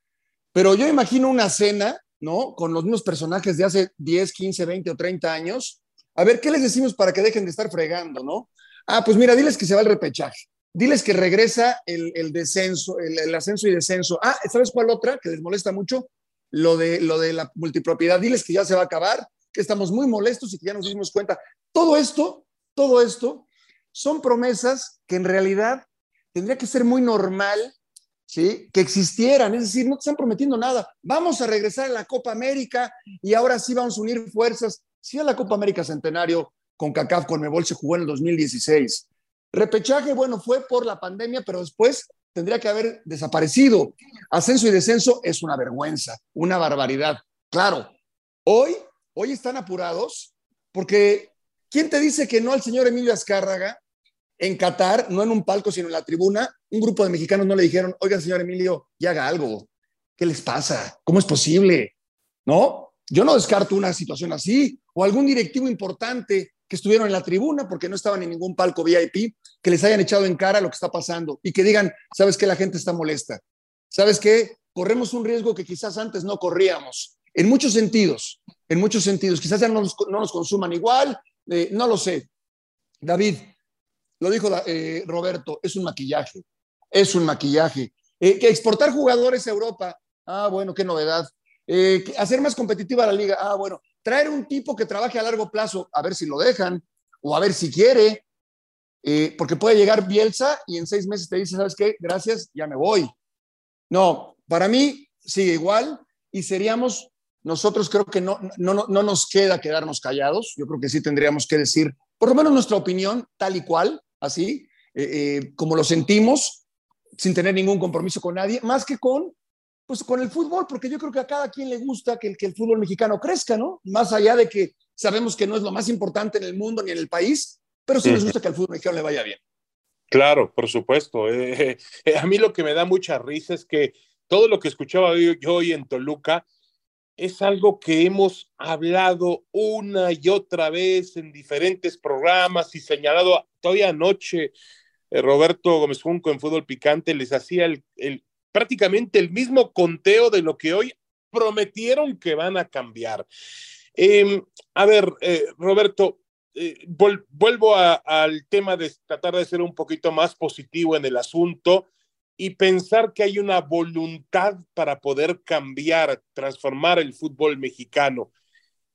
pero 0.54 0.76
yo 0.76 0.88
imagino 0.88 1.30
una 1.30 1.50
cena, 1.50 1.98
¿no? 2.20 2.56
Con 2.56 2.74
los 2.74 2.84
mismos 2.84 3.04
personajes 3.04 3.58
de 3.58 3.64
hace 3.64 3.90
10, 3.98 4.34
15, 4.34 4.66
20 4.66 4.92
o 4.92 4.96
30 4.96 5.34
años. 5.34 5.82
A 6.16 6.24
ver, 6.24 6.42
¿qué 6.42 6.52
les 6.52 6.62
decimos 6.62 6.94
para 6.94 7.14
que 7.14 7.22
dejen 7.22 7.46
de 7.46 7.52
estar 7.52 7.72
fregando, 7.72 8.24
¿no? 8.24 8.50
Ah, 8.86 9.04
pues 9.04 9.16
mira, 9.16 9.36
diles 9.36 9.58
que 9.58 9.66
se 9.66 9.76
va 9.76 9.82
el 9.82 9.88
repechaje. 9.88 10.48
Diles 10.74 11.04
que 11.04 11.14
regresa 11.14 11.82
el, 11.86 12.32
descenso, 12.32 12.98
el, 13.00 13.34
ascenso 13.34 13.68
y 13.68 13.74
descenso. 13.74 14.20
Ah, 14.22 14.38
¿sabes 14.52 14.72
cuál 14.72 14.90
otra 14.90 15.18
que 15.22 15.30
les 15.30 15.42
molesta 15.42 15.72
mucho? 15.72 16.10
Lo 16.50 16.78
de, 16.78 17.00
lo 17.00 17.18
de 17.20 17.34
la 17.34 17.52
multipropiedad. 17.56 18.20
Diles 18.20 18.44
que 18.44 18.54
ya 18.54 18.66
se 18.66 18.76
va 18.76 18.82
a 18.82 18.86
acabar, 18.86 19.26
que 19.52 19.62
estamos 19.62 19.92
muy 19.92 20.08
molestos 20.08 20.54
y 20.54 20.58
que 20.58 20.66
ya 20.66 20.74
nos 20.74 20.88
dimos 20.88 21.12
cuenta. 21.12 21.40
Todo 21.72 21.98
esto, 21.98 22.46
todo 22.74 23.02
esto 23.02 23.48
son 23.92 24.22
promesas 24.22 25.02
que 25.08 25.16
en 25.16 25.24
realidad 25.24 25.86
tendría 26.34 26.58
que 26.58 26.68
ser 26.68 26.84
muy 26.84 27.02
normal 27.02 27.60
¿sí? 28.32 28.70
que 28.72 28.80
existieran, 28.80 29.54
es 29.56 29.64
decir, 29.64 29.86
no 29.88 29.98
te 29.98 30.00
están 30.00 30.16
prometiendo 30.16 30.56
nada. 30.56 30.88
Vamos 31.02 31.42
a 31.42 31.48
regresar 31.48 31.88
a 31.88 31.94
la 31.94 32.06
Copa 32.06 32.32
América 32.32 32.94
y 33.22 33.34
ahora 33.34 33.60
sí 33.60 33.74
vamos 33.74 33.98
a 33.98 34.02
unir 34.02 34.32
fuerzas. 34.32 34.82
Sí, 35.02 35.20
a 35.20 35.24
la 35.24 35.36
Copa 35.36 35.56
América 35.56 35.84
Centenario 35.84 36.54
con 36.78 36.94
CACAF, 36.94 37.26
con 37.26 37.42
Mebol 37.42 37.66
se 37.66 37.76
jugó 37.76 37.98
en 37.98 38.04
el 38.04 38.08
2016. 38.08 39.08
Repechaje, 39.52 40.14
bueno, 40.14 40.40
fue 40.40 40.66
por 40.66 40.86
la 40.86 40.98
pandemia, 40.98 41.42
pero 41.46 41.60
después 41.60 42.08
tendría 42.32 42.58
que 42.58 42.70
haber 42.70 43.02
desaparecido. 43.04 43.94
Ascenso 44.30 44.66
y 44.68 44.72
descenso 44.72 45.20
es 45.24 45.44
una 45.44 45.58
vergüenza, 45.58 46.18
una 46.34 46.58
barbaridad. 46.58 47.18
Claro, 47.50 47.92
hoy, 48.46 48.78
hoy 49.14 49.34
están 49.34 49.58
apurados 49.58 50.34
porque 50.72 51.32
¿quién 51.70 51.90
te 51.90 52.00
dice 52.00 52.30
que 52.30 52.40
no 52.40 52.54
al 52.54 52.62
señor 52.62 52.88
Emilio 52.88 53.12
Azcárraga 53.12 53.81
en 54.42 54.58
Qatar, 54.58 55.12
no 55.12 55.22
en 55.22 55.30
un 55.30 55.44
palco, 55.44 55.72
sino 55.72 55.88
en 55.88 55.92
la 55.92 56.04
tribuna, 56.04 56.50
un 56.72 56.82
grupo 56.82 57.04
de 57.04 57.12
mexicanos 57.12 57.46
no 57.46 57.56
le 57.56 57.62
dijeron, 57.62 57.96
oiga, 58.00 58.20
señor 58.20 58.42
Emilio, 58.42 58.90
ya 58.98 59.12
haga 59.12 59.28
algo. 59.28 59.70
¿Qué 60.18 60.26
les 60.26 60.42
pasa? 60.42 61.00
¿Cómo 61.04 61.20
es 61.20 61.26
posible? 61.26 61.96
¿No? 62.48 62.92
Yo 63.08 63.24
no 63.24 63.36
descarto 63.36 63.76
una 63.76 63.94
situación 63.94 64.34
así. 64.34 64.80
O 64.96 65.04
algún 65.04 65.28
directivo 65.28 65.68
importante 65.68 66.54
que 66.68 66.76
estuvieron 66.76 67.06
en 67.06 67.14
la 67.14 67.22
tribuna 67.22 67.70
porque 67.70 67.88
no 67.88 67.96
estaban 67.96 68.24
en 68.24 68.32
ningún 68.32 68.56
palco 68.56 68.84
VIP, 68.84 69.36
que 69.62 69.70
les 69.70 69.84
hayan 69.84 70.00
echado 70.00 70.26
en 70.26 70.36
cara 70.36 70.60
lo 70.60 70.70
que 70.70 70.76
está 70.76 70.90
pasando 70.90 71.40
y 71.44 71.52
que 71.52 71.64
digan, 71.64 71.94
¿sabes 72.18 72.36
qué? 72.36 72.48
La 72.48 72.56
gente 72.56 72.80
está 72.80 72.94
molesta. 72.94 73.40
¿Sabes 73.90 74.20
qué? 74.20 74.58
Corremos 74.74 75.14
un 75.14 75.24
riesgo 75.24 75.54
que 75.54 75.64
quizás 75.64 76.00
antes 76.00 76.24
no 76.24 76.38
corríamos. 76.38 77.20
En 77.36 77.48
muchos 77.48 77.74
sentidos, 77.74 78.42
en 78.68 78.80
muchos 78.80 79.04
sentidos. 79.04 79.40
Quizás 79.40 79.62
ya 79.62 79.68
no 79.68 79.82
nos, 79.82 79.96
no 80.10 80.20
nos 80.20 80.32
consuman 80.32 80.74
igual, 80.74 81.16
eh, 81.48 81.70
no 81.72 81.86
lo 81.86 81.96
sé. 81.96 82.28
David, 83.00 83.36
lo 84.22 84.30
dijo 84.30 84.50
eh, 84.68 85.04
Roberto, 85.08 85.60
es 85.64 85.76
un 85.76 85.84
maquillaje, 85.84 86.44
es 86.92 87.16
un 87.16 87.26
maquillaje. 87.26 87.92
Eh, 88.20 88.38
que 88.38 88.50
exportar 88.50 88.92
jugadores 88.92 89.48
a 89.48 89.50
Europa, 89.50 90.00
ah, 90.28 90.48
bueno, 90.48 90.76
qué 90.76 90.84
novedad. 90.86 91.28
Eh, 91.66 92.04
hacer 92.20 92.40
más 92.40 92.54
competitiva 92.54 93.08
la 93.08 93.14
liga, 93.14 93.36
ah, 93.40 93.56
bueno. 93.56 93.82
Traer 94.04 94.30
un 94.30 94.48
tipo 94.48 94.76
que 94.76 94.86
trabaje 94.86 95.18
a 95.18 95.24
largo 95.24 95.50
plazo, 95.50 95.90
a 95.92 96.04
ver 96.04 96.14
si 96.14 96.28
lo 96.28 96.38
dejan, 96.38 96.84
o 97.22 97.36
a 97.36 97.40
ver 97.40 97.54
si 97.54 97.72
quiere, 97.72 98.26
porque 99.38 99.56
puede 99.56 99.76
llegar 99.76 100.08
Bielsa 100.08 100.60
y 100.68 100.78
en 100.78 100.86
seis 100.86 101.08
meses 101.08 101.28
te 101.28 101.38
dice, 101.38 101.56
¿sabes 101.56 101.76
qué? 101.76 101.96
Gracias, 102.00 102.50
ya 102.54 102.68
me 102.68 102.76
voy. 102.76 103.10
No, 103.90 104.36
para 104.48 104.68
mí 104.68 105.08
sigue 105.20 105.54
igual 105.54 106.00
y 106.32 106.44
seríamos, 106.44 107.10
nosotros 107.44 107.90
creo 107.90 108.06
que 108.06 108.22
no, 108.22 108.40
no, 108.58 108.86
no 108.88 109.04
nos 109.04 109.28
queda 109.28 109.62
quedarnos 109.62 110.00
callados, 110.00 110.54
yo 110.58 110.66
creo 110.66 110.80
que 110.80 110.90
sí 110.90 111.02
tendríamos 111.02 111.46
que 111.48 111.58
decir, 111.60 111.96
por 112.18 112.30
lo 112.30 112.36
menos 112.36 112.54
nuestra 112.54 112.78
opinión, 112.78 113.28
tal 113.38 113.56
y 113.56 113.66
cual, 113.66 114.00
así, 114.22 114.68
eh, 114.94 115.10
eh, 115.12 115.54
como 115.56 115.76
lo 115.76 115.84
sentimos, 115.84 116.66
sin 117.18 117.34
tener 117.34 117.54
ningún 117.54 117.80
compromiso 117.80 118.22
con 118.22 118.36
nadie, 118.36 118.62
más 118.64 118.86
que 118.86 118.98
con, 118.98 119.34
pues, 119.86 120.04
con 120.04 120.22
el 120.22 120.30
fútbol, 120.30 120.66
porque 120.70 120.90
yo 120.90 120.98
creo 120.98 121.12
que 121.12 121.20
a 121.20 121.28
cada 121.28 121.50
quien 121.50 121.70
le 121.70 121.78
gusta 121.78 122.18
que 122.18 122.28
el, 122.28 122.38
que 122.38 122.46
el 122.46 122.56
fútbol 122.56 122.80
mexicano 122.80 123.20
crezca, 123.20 123.58
¿no? 123.58 123.82
Más 123.84 124.14
allá 124.14 124.36
de 124.38 124.48
que 124.48 124.76
sabemos 124.96 125.36
que 125.36 125.48
no 125.48 125.58
es 125.58 125.64
lo 125.64 125.72
más 125.72 125.90
importante 125.90 126.38
en 126.38 126.46
el 126.46 126.56
mundo 126.56 126.82
ni 126.82 126.92
en 126.92 126.98
el 126.98 127.10
país, 127.10 127.60
pero 127.84 128.00
sí 128.00 128.12
nos 128.12 128.24
gusta 128.24 128.40
que 128.40 128.48
al 128.48 128.56
fútbol 128.56 128.70
mexicano 128.72 128.96
le 128.96 129.02
vaya 129.02 129.24
bien. 129.24 129.40
Claro, 130.10 130.54
por 130.54 130.68
supuesto. 130.68 131.30
Eh, 131.30 131.78
a 132.22 132.26
mí 132.28 132.38
lo 132.38 132.54
que 132.54 132.64
me 132.64 132.74
da 132.74 132.86
mucha 132.86 133.18
risa 133.18 133.54
es 133.54 133.66
que 133.66 133.94
todo 134.28 134.48
lo 134.48 134.60
que 134.60 134.68
escuchaba 134.68 135.14
yo 135.18 135.56
hoy 135.56 135.74
en 135.74 135.88
Toluca, 135.88 136.46
es 137.18 137.42
algo 137.42 137.80
que 137.80 138.06
hemos 138.06 138.52
hablado 138.58 139.46
una 139.52 140.12
y 140.12 140.30
otra 140.30 140.70
vez 140.70 141.18
en 141.18 141.32
diferentes 141.32 141.98
programas 141.98 142.74
y 142.76 142.80
señalado 142.80 143.48
todavía 143.60 143.90
anoche. 143.90 144.54
Eh, 145.10 145.22
Roberto 145.22 145.80
Gómez 145.80 146.02
Junco 146.02 146.32
en 146.32 146.40
Fútbol 146.40 146.66
Picante 146.66 147.14
les 147.14 147.34
hacía 147.34 147.66
el, 147.66 147.84
prácticamente 148.52 149.20
el 149.20 149.30
mismo 149.30 149.74
conteo 149.74 150.30
de 150.30 150.42
lo 150.42 150.58
que 150.58 150.74
hoy 150.74 150.94
prometieron 151.30 152.18
que 152.18 152.36
van 152.36 152.58
a 152.58 152.68
cambiar. 152.68 153.28
Em, 153.94 154.44
a 154.74 154.86
ver, 154.86 155.12
eh, 155.22 155.46
Roberto, 155.58 156.20
eh, 156.54 156.86
vuelvo 156.88 157.76
al 157.76 158.46
tema 158.48 158.76
de 158.76 158.92
tratar 159.06 159.36
de 159.36 159.46
ser 159.46 159.62
un 159.62 159.74
poquito 159.74 160.12
más 160.12 160.36
positivo 160.36 160.98
en 160.98 161.06
el 161.06 161.18
asunto 161.18 161.88
y 162.42 162.50
pensar 162.56 163.14
que 163.14 163.22
hay 163.22 163.38
una 163.38 163.62
voluntad 163.62 164.58
para 164.74 165.00
poder 165.00 165.44
cambiar, 165.44 166.24
transformar 166.34 166.98
el 166.98 167.14
fútbol 167.14 167.56
mexicano. 167.56 168.32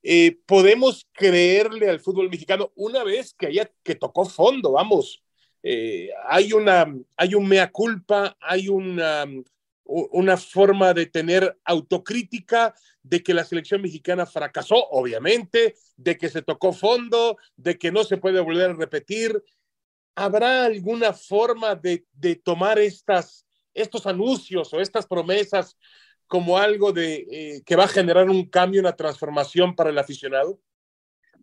Eh, 0.02 0.40
podemos 0.46 1.08
creerle 1.12 1.88
al 1.88 2.00
fútbol 2.00 2.28
mexicano 2.28 2.72
una 2.74 3.04
vez 3.04 3.34
que 3.34 3.46
haya 3.46 3.70
que 3.84 3.94
tocó 3.94 4.24
fondo, 4.24 4.72
vamos. 4.72 5.22
Eh, 5.62 6.10
hay 6.28 6.52
una, 6.52 6.92
hay 7.16 7.36
un 7.36 7.46
mea 7.46 7.70
culpa, 7.70 8.36
hay 8.40 8.66
una, 8.66 9.24
una 9.84 10.36
forma 10.36 10.92
de 10.92 11.06
tener 11.06 11.56
autocrítica 11.64 12.74
de 13.04 13.22
que 13.22 13.32
la 13.32 13.44
selección 13.44 13.80
mexicana 13.80 14.26
fracasó, 14.26 14.88
obviamente, 14.90 15.76
de 15.96 16.18
que 16.18 16.30
se 16.30 16.42
tocó 16.42 16.72
fondo, 16.72 17.36
de 17.56 17.78
que 17.78 17.92
no 17.92 18.02
se 18.02 18.16
puede 18.16 18.40
volver 18.40 18.70
a 18.70 18.74
repetir, 18.74 19.40
¿habrá 20.16 20.64
alguna 20.64 21.12
forma 21.12 21.76
de, 21.76 22.04
tomar 22.42 22.78
estas, 22.78 23.46
estos 23.72 24.06
anuncios 24.06 24.72
o 24.72 24.80
estas 24.80 25.06
promesas 25.06 25.76
como 26.26 26.58
algo 26.58 26.92
de, 26.92 27.26
eh, 27.30 27.62
que 27.64 27.76
va 27.76 27.84
a 27.84 27.88
generar 27.88 28.28
un 28.28 28.48
cambio, 28.48 28.80
una 28.80 28.96
transformación 28.96 29.76
para 29.76 29.90
el 29.90 29.98
aficionado? 29.98 30.58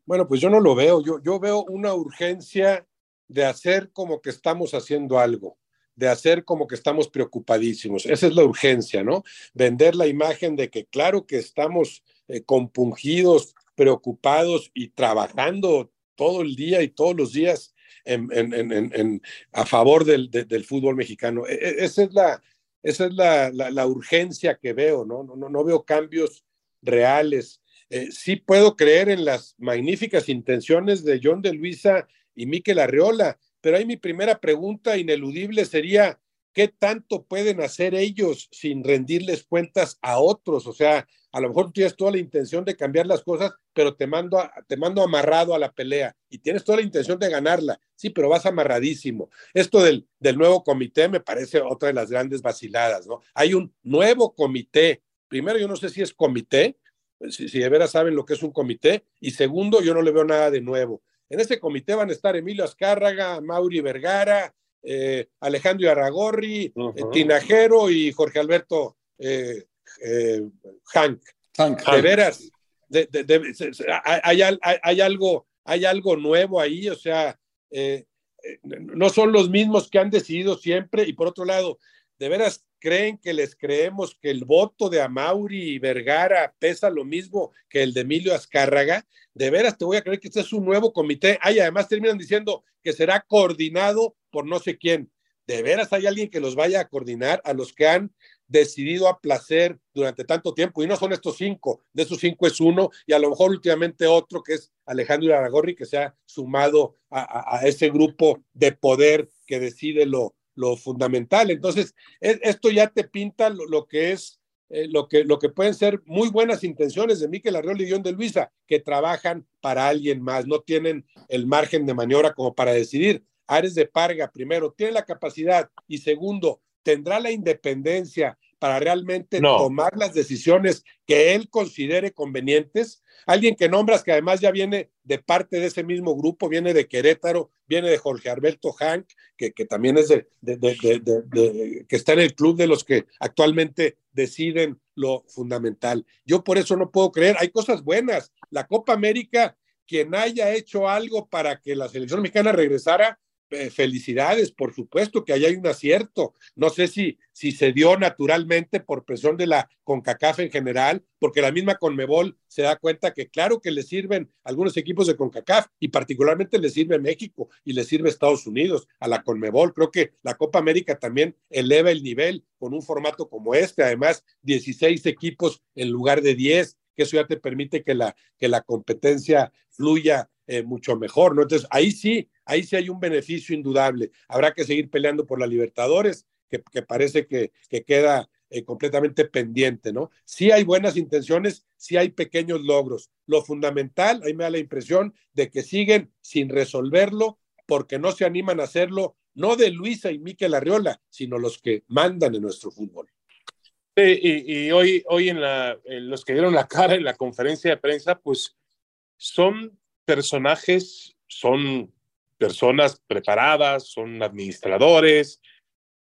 Bueno, 0.05 0.27
pues 0.27 0.41
yo 0.41 0.49
no 0.49 0.59
lo 0.59 0.75
veo. 0.75 1.01
Yo, 1.01 1.21
yo 1.23 1.39
veo 1.39 1.63
una 1.69 1.93
urgencia 1.93 2.85
de 3.27 3.45
hacer 3.45 3.91
como 3.93 4.21
que 4.21 4.31
estamos 4.31 4.73
haciendo 4.73 5.19
algo, 5.19 5.57
de 5.95 6.09
hacer 6.09 6.43
como 6.43 6.67
que 6.67 6.75
estamos 6.75 7.07
preocupadísimos. 7.07 8.05
Esa 8.05 8.27
es 8.27 8.35
la 8.35 8.43
urgencia, 8.43 9.03
¿no? 9.03 9.23
Vender 9.53 9.95
la 9.95 10.07
imagen 10.07 10.55
de 10.55 10.69
que 10.69 10.85
claro 10.85 11.25
que 11.25 11.37
estamos 11.37 12.03
eh, 12.27 12.43
compungidos, 12.43 13.55
preocupados 13.75 14.71
y 14.73 14.89
trabajando 14.89 15.91
todo 16.15 16.41
el 16.41 16.55
día 16.55 16.81
y 16.81 16.89
todos 16.89 17.15
los 17.15 17.31
días 17.33 17.72
en, 18.05 19.21
a 19.51 19.65
favor 19.65 20.05
del, 20.05 20.65
fútbol 20.65 20.95
mexicano. 20.95 21.47
E, 21.47 21.53
e, 21.53 21.85
esa 21.85 22.03
es 22.03 22.13
la, 22.13 22.43
esa 22.81 23.05
es 23.05 23.13
la, 23.13 23.87
urgencia 23.87 24.57
que 24.61 24.73
veo, 24.73 25.05
¿no? 25.05 25.23
No, 25.23 25.49
no, 25.49 25.63
veo 25.63 25.83
cambios 25.83 26.43
reales. 26.81 27.61
Eh, 27.89 28.11
sí 28.11 28.35
puedo 28.35 28.75
creer 28.75 29.09
en 29.09 29.25
las 29.25 29.55
magníficas 29.57 30.29
intenciones 30.29 31.03
de 31.03 31.19
John 31.23 31.41
de 31.41 31.53
Luisa 31.53 32.07
y 32.35 32.45
Miquel 32.45 32.79
Arreola, 32.79 33.39
pero 33.61 33.77
ahí 33.77 33.85
mi 33.85 33.97
primera 33.97 34.39
pregunta 34.39 34.97
ineludible 34.97 35.63
sería, 35.65 36.19
¿qué 36.53 36.67
tanto 36.67 37.23
pueden 37.25 37.61
hacer 37.61 37.95
ellos 37.95 38.49
sin 38.51 38.83
rendirles 38.83 39.43
cuentas 39.43 39.97
a 40.01 40.19
otros? 40.19 40.67
O 40.67 40.73
sea, 40.73 41.07
a 41.31 41.39
lo 41.39 41.47
mejor 41.49 41.67
tú 41.67 41.73
tienes 41.73 41.95
toda 41.95 42.11
la 42.11 42.17
intención 42.17 42.65
de 42.65 42.75
cambiar 42.75 43.07
las 43.07 43.23
cosas, 43.23 43.53
pero 43.73 43.95
te 43.95 44.07
mando, 44.07 44.41
te 44.67 44.77
mando 44.77 45.01
amarrado 45.01 45.53
a 45.53 45.59
la 45.59 45.71
pelea 45.71 46.15
y 46.29 46.39
tienes 46.39 46.63
toda 46.63 46.77
la 46.77 46.83
intención 46.83 47.19
de 47.19 47.29
ganarla, 47.29 47.79
sí, 47.95 48.09
pero 48.09 48.29
vas 48.29 48.45
amarradísimo. 48.45 49.29
Esto 49.53 49.81
del, 49.81 50.07
del 50.19 50.37
nuevo 50.37 50.63
comité 50.63 51.09
me 51.09 51.19
parece 51.19 51.59
otra 51.61 51.87
de 51.87 51.93
las 51.93 52.09
grandes 52.09 52.41
vaciladas, 52.41 53.07
¿no? 53.07 53.21
Hay 53.33 53.53
un 53.53 53.73
nuevo 53.83 54.33
comité. 54.35 55.01
Primero, 55.27 55.57
yo 55.57 55.67
no 55.67 55.75
sé 55.75 55.89
si 55.89 56.01
es 56.01 56.13
comité, 56.13 56.77
si, 57.29 57.49
si 57.49 57.59
de 57.59 57.69
veras 57.69 57.91
saben 57.91 58.15
lo 58.15 58.25
que 58.25 58.33
es 58.33 58.43
un 58.43 58.51
comité, 58.51 59.05
y 59.19 59.31
segundo, 59.31 59.81
yo 59.81 59.93
no 59.93 60.01
le 60.01 60.11
veo 60.11 60.23
nada 60.23 60.51
de 60.51 60.61
nuevo. 60.61 61.01
En 61.29 61.39
este 61.39 61.59
comité 61.59 61.95
van 61.95 62.09
a 62.09 62.13
estar 62.13 62.35
Emilio 62.35 62.63
Azcárraga, 62.63 63.41
Mauri 63.41 63.81
Vergara, 63.81 64.53
eh, 64.83 65.29
Alejandro 65.39 65.89
Aragorri, 65.89 66.65
eh, 66.75 67.03
Tinajero 67.11 67.89
y 67.89 68.11
Jorge 68.11 68.39
Alberto 68.39 68.97
eh, 69.17 69.65
eh, 70.03 70.43
Hank. 70.93 71.21
De 71.57 72.01
veras, 72.01 72.51
hay, 74.03 75.01
algo, 75.01 75.47
hay 75.63 75.85
algo 75.85 76.15
nuevo 76.15 76.59
ahí, 76.59 76.89
o 76.89 76.95
sea, 76.95 77.39
eh, 77.71 78.05
eh, 78.43 78.59
no 78.61 79.09
son 79.09 79.31
los 79.31 79.49
mismos 79.49 79.89
que 79.89 79.99
han 79.99 80.09
decidido 80.09 80.57
siempre 80.57 81.03
y 81.03 81.13
por 81.13 81.27
otro 81.27 81.45
lado, 81.45 81.79
¿de 82.19 82.29
veras 82.29 82.65
creen 82.79 83.17
que 83.17 83.33
les 83.33 83.55
creemos 83.55 84.17
que 84.21 84.29
el 84.29 84.43
voto 84.43 84.89
de 84.89 85.01
Amauri 85.01 85.71
y 85.71 85.79
Vergara 85.79 86.53
pesa 86.59 86.89
lo 86.89 87.05
mismo 87.05 87.51
que 87.69 87.81
el 87.81 87.93
de 87.93 88.01
Emilio 88.01 88.35
Azcárraga? 88.35 89.05
De 89.33 89.49
veras 89.49 89.77
te 89.77 89.85
voy 89.85 89.97
a 89.97 90.01
creer 90.01 90.19
que 90.19 90.27
este 90.27 90.41
es 90.41 90.51
un 90.51 90.65
nuevo 90.65 90.91
comité. 90.91 91.39
Ay, 91.41 91.59
además 91.59 91.87
terminan 91.87 92.17
diciendo 92.17 92.63
que 92.83 92.93
será 92.93 93.21
coordinado 93.21 94.15
por 94.29 94.45
no 94.45 94.59
sé 94.59 94.77
quién. 94.77 95.09
¿De 95.47 95.61
veras 95.61 95.91
hay 95.93 96.05
alguien 96.05 96.29
que 96.29 96.39
los 96.39 96.55
vaya 96.55 96.81
a 96.81 96.87
coordinar 96.87 97.41
a 97.45 97.53
los 97.53 97.73
que 97.73 97.87
han 97.87 98.13
decidido 98.47 99.07
a 99.07 99.19
placer 99.19 99.79
durante 99.93 100.23
tanto 100.23 100.53
tiempo? 100.53 100.83
Y 100.83 100.87
no 100.87 100.95
son 100.95 101.13
estos 101.13 101.37
cinco, 101.37 101.81
de 101.93 102.03
esos 102.03 102.19
cinco 102.19 102.47
es 102.47 102.59
uno, 102.59 102.89
y 103.05 103.13
a 103.13 103.19
lo 103.19 103.29
mejor 103.29 103.51
últimamente 103.51 104.07
otro 104.07 104.41
que 104.43 104.53
es 104.53 104.71
Alejandro 104.85 105.35
Aragorri, 105.35 105.75
que 105.75 105.85
se 105.85 105.97
ha 105.97 106.15
sumado 106.25 106.97
a, 107.09 107.61
ese 107.63 107.89
grupo 107.89 108.43
de 108.53 108.71
poder 108.71 109.29
que 109.45 109.59
decide 109.59 110.05
lo, 110.05 110.35
lo 110.55 110.75
fundamental. 110.75 111.51
Entonces, 111.51 111.95
esto 112.19 112.69
ya 112.69 112.87
te 112.87 113.03
pinta 113.03 113.49
lo, 113.49 113.85
que 113.85 114.11
es, 114.11 114.39
eh, 114.69 114.87
lo, 114.89 115.07
que, 115.07 115.23
lo 115.23 115.39
que 115.39 115.49
pueden 115.49 115.73
ser 115.73 116.01
muy 116.05 116.29
buenas 116.29 116.63
intenciones 116.63 117.19
de 117.19 117.27
Miquel 117.27 117.55
Arriola 117.55 117.83
y 117.83 118.01
de 118.01 118.11
Luisa, 118.11 118.51
que 118.67 118.79
trabajan 118.79 119.45
para 119.61 119.87
alguien 119.87 120.21
más, 120.21 120.47
no 120.47 120.59
tienen 120.59 121.05
el 121.29 121.45
margen 121.45 121.85
de 121.85 121.93
maniobra 121.93 122.33
como 122.33 122.53
para 122.53 122.73
decidir. 122.73 123.23
Ares 123.47 123.75
de 123.75 123.85
Parga, 123.85 124.31
primero, 124.31 124.71
tiene 124.71 124.93
la 124.93 125.05
capacidad 125.05 125.69
y 125.87 125.99
segundo, 125.99 126.61
tendrá 126.83 127.19
la 127.19 127.31
independencia 127.31 128.37
para 128.63 128.79
realmente 128.79 129.41
tomar 129.41 129.91
las 129.97 130.13
decisiones 130.13 130.85
que 131.05 131.35
él 131.35 131.49
considere 131.49 132.13
convenientes. 132.13 133.03
Alguien 133.25 133.55
que 133.55 133.67
nombras 133.67 134.03
que 134.03 134.13
además 134.13 134.39
ya 134.39 134.51
viene 134.51 134.89
de 135.03 135.19
parte 135.19 135.59
de 135.59 135.65
ese 135.65 135.83
mismo 135.83 136.15
grupo, 136.15 136.47
viene 136.47 136.73
de 136.73 136.87
Querétaro, 136.87 137.51
viene 137.67 137.89
de 137.89 137.97
Jorge 137.97 138.29
Alberto 138.29 138.71
Hank, 138.71 139.05
que, 139.35 139.51
que 139.51 139.65
también 139.65 139.97
es 139.97 140.07
de, 140.07 140.27
que 141.89 141.95
está 141.95 142.13
en 142.13 142.19
el 142.19 142.35
club 142.35 142.55
de 142.55 142.67
los 142.67 142.85
que 142.85 143.05
actualmente 143.19 143.97
deciden 144.13 144.79
lo 144.95 145.25
fundamental. 145.27 146.05
Yo 146.25 146.45
por 146.45 146.57
eso 146.57 146.77
no 146.77 146.89
puedo 146.89 147.11
creer, 147.11 147.35
hay 147.39 147.49
cosas 147.49 147.83
buenas. 147.83 148.31
La 148.49 148.65
Copa 148.65 148.93
América, 148.93 149.57
quien 149.85 150.15
haya 150.15 150.53
hecho 150.53 150.87
algo 150.87 151.27
para 151.27 151.59
que 151.59 151.75
la 151.75 151.89
selección 151.89 152.21
mexicana 152.21 152.53
regresara, 152.53 153.19
eh, 153.53 153.69
felicidades, 153.69 154.51
por 154.51 154.73
supuesto 154.73 155.23
que 155.23 155.33
ahí 155.33 155.45
hay 155.45 155.55
un 155.55 155.67
acierto. 155.67 156.33
No 156.55 156.69
sé 156.69 156.87
si, 156.87 157.17
si 157.31 157.51
se 157.51 157.71
dio 157.71 157.97
naturalmente 157.97 158.79
por 158.79 159.05
presión 159.05 159.37
de 159.37 159.47
la 159.47 159.69
CONCACAF 159.83 160.39
en 160.39 160.51
general, 160.51 161.03
porque 161.19 161.41
la 161.41 161.51
misma 161.51 161.75
CONMEBOL 161.75 162.37
se 162.47 162.63
da 162.63 162.75
cuenta 162.75 163.13
que 163.13 163.29
claro 163.29 163.61
que 163.61 163.71
le 163.71 163.83
sirven 163.83 164.31
algunos 164.43 164.75
equipos 164.77 165.07
de 165.07 165.15
CONCACAF 165.15 165.67
y 165.79 165.89
particularmente 165.89 166.59
le 166.59 166.69
sirve 166.69 166.99
México 166.99 167.49
y 167.63 167.73
le 167.73 167.83
sirve 167.83 168.09
Estados 168.09 168.45
Unidos 168.47 168.87
a 168.99 169.07
la 169.07 169.23
CONMEBOL. 169.23 169.73
Creo 169.73 169.91
que 169.91 170.13
la 170.23 170.35
Copa 170.35 170.59
América 170.59 170.99
también 170.99 171.35
eleva 171.49 171.91
el 171.91 172.03
nivel 172.03 172.43
con 172.57 172.73
un 172.73 172.81
formato 172.81 173.29
como 173.29 173.55
este, 173.55 173.83
además 173.83 174.23
16 174.41 175.05
equipos 175.05 175.61
en 175.75 175.89
lugar 175.89 176.21
de 176.21 176.35
10 176.35 176.77
que 176.95 177.03
eso 177.03 177.17
ya 177.17 177.25
te 177.25 177.37
permite 177.37 177.83
que 177.83 177.95
la, 177.95 178.15
que 178.37 178.47
la 178.47 178.61
competencia 178.61 179.51
fluya 179.69 180.29
eh, 180.47 180.63
mucho 180.63 180.97
mejor, 180.97 181.35
¿no? 181.35 181.43
Entonces, 181.43 181.67
ahí 181.71 181.91
sí, 181.91 182.29
ahí 182.45 182.63
sí 182.63 182.75
hay 182.75 182.89
un 182.89 182.99
beneficio 182.99 183.55
indudable. 183.55 184.11
Habrá 184.27 184.53
que 184.53 184.63
seguir 184.63 184.89
peleando 184.89 185.25
por 185.25 185.39
la 185.39 185.47
Libertadores, 185.47 186.25
que, 186.49 186.81
parece 186.83 187.25
que, 187.25 187.51
que 187.67 187.83
queda 187.83 188.29
eh, 188.53 188.63
completamente 188.63 189.25
pendiente, 189.25 189.91
¿no? 189.91 190.11
Sí 190.25 190.51
hay 190.51 190.63
buenas 190.63 190.95
intenciones, 190.95 191.65
sí 191.75 191.97
hay 191.97 192.09
pequeños 192.09 192.61
logros. 192.61 193.09
Lo 193.25 193.41
fundamental, 193.41 194.21
ahí 194.23 194.35
me 194.35 194.43
da 194.43 194.51
la 194.51 194.59
impresión 194.59 195.15
de 195.33 195.49
que 195.49 195.63
siguen 195.63 196.11
sin 196.21 196.49
resolverlo 196.49 197.39
porque 197.65 197.97
no 197.97 198.11
se 198.11 198.25
animan 198.25 198.59
a 198.59 198.65
hacerlo, 198.65 199.17
no 199.33 199.55
de 199.55 199.71
Luisa 199.71 200.11
y 200.11 200.19
Miquel 200.19 200.53
Arriola, 200.53 201.01
sino 201.09 201.39
los 201.39 201.57
que 201.57 201.83
mandan 201.87 202.35
en 202.35 202.43
nuestro 202.43 202.69
fútbol. 202.69 203.07
y, 203.95 204.69
hoy, 204.69 205.03
hoy 205.07 205.29
en, 205.29 205.41
la, 205.41 205.79
en 205.85 206.09
los 206.09 206.23
que 206.23 206.33
dieron 206.33 206.53
la 206.53 206.67
cara 206.67 206.93
en 206.93 207.03
la 207.03 207.15
conferencia 207.15 207.71
de 207.71 207.77
prensa, 207.77 208.19
pues 208.19 208.55
son 209.17 209.79
personajes, 210.05 211.15
son 211.27 211.91
personas 212.43 213.01
preparadas, 213.07 213.87
son 213.87 214.21
administradores, 214.21 215.39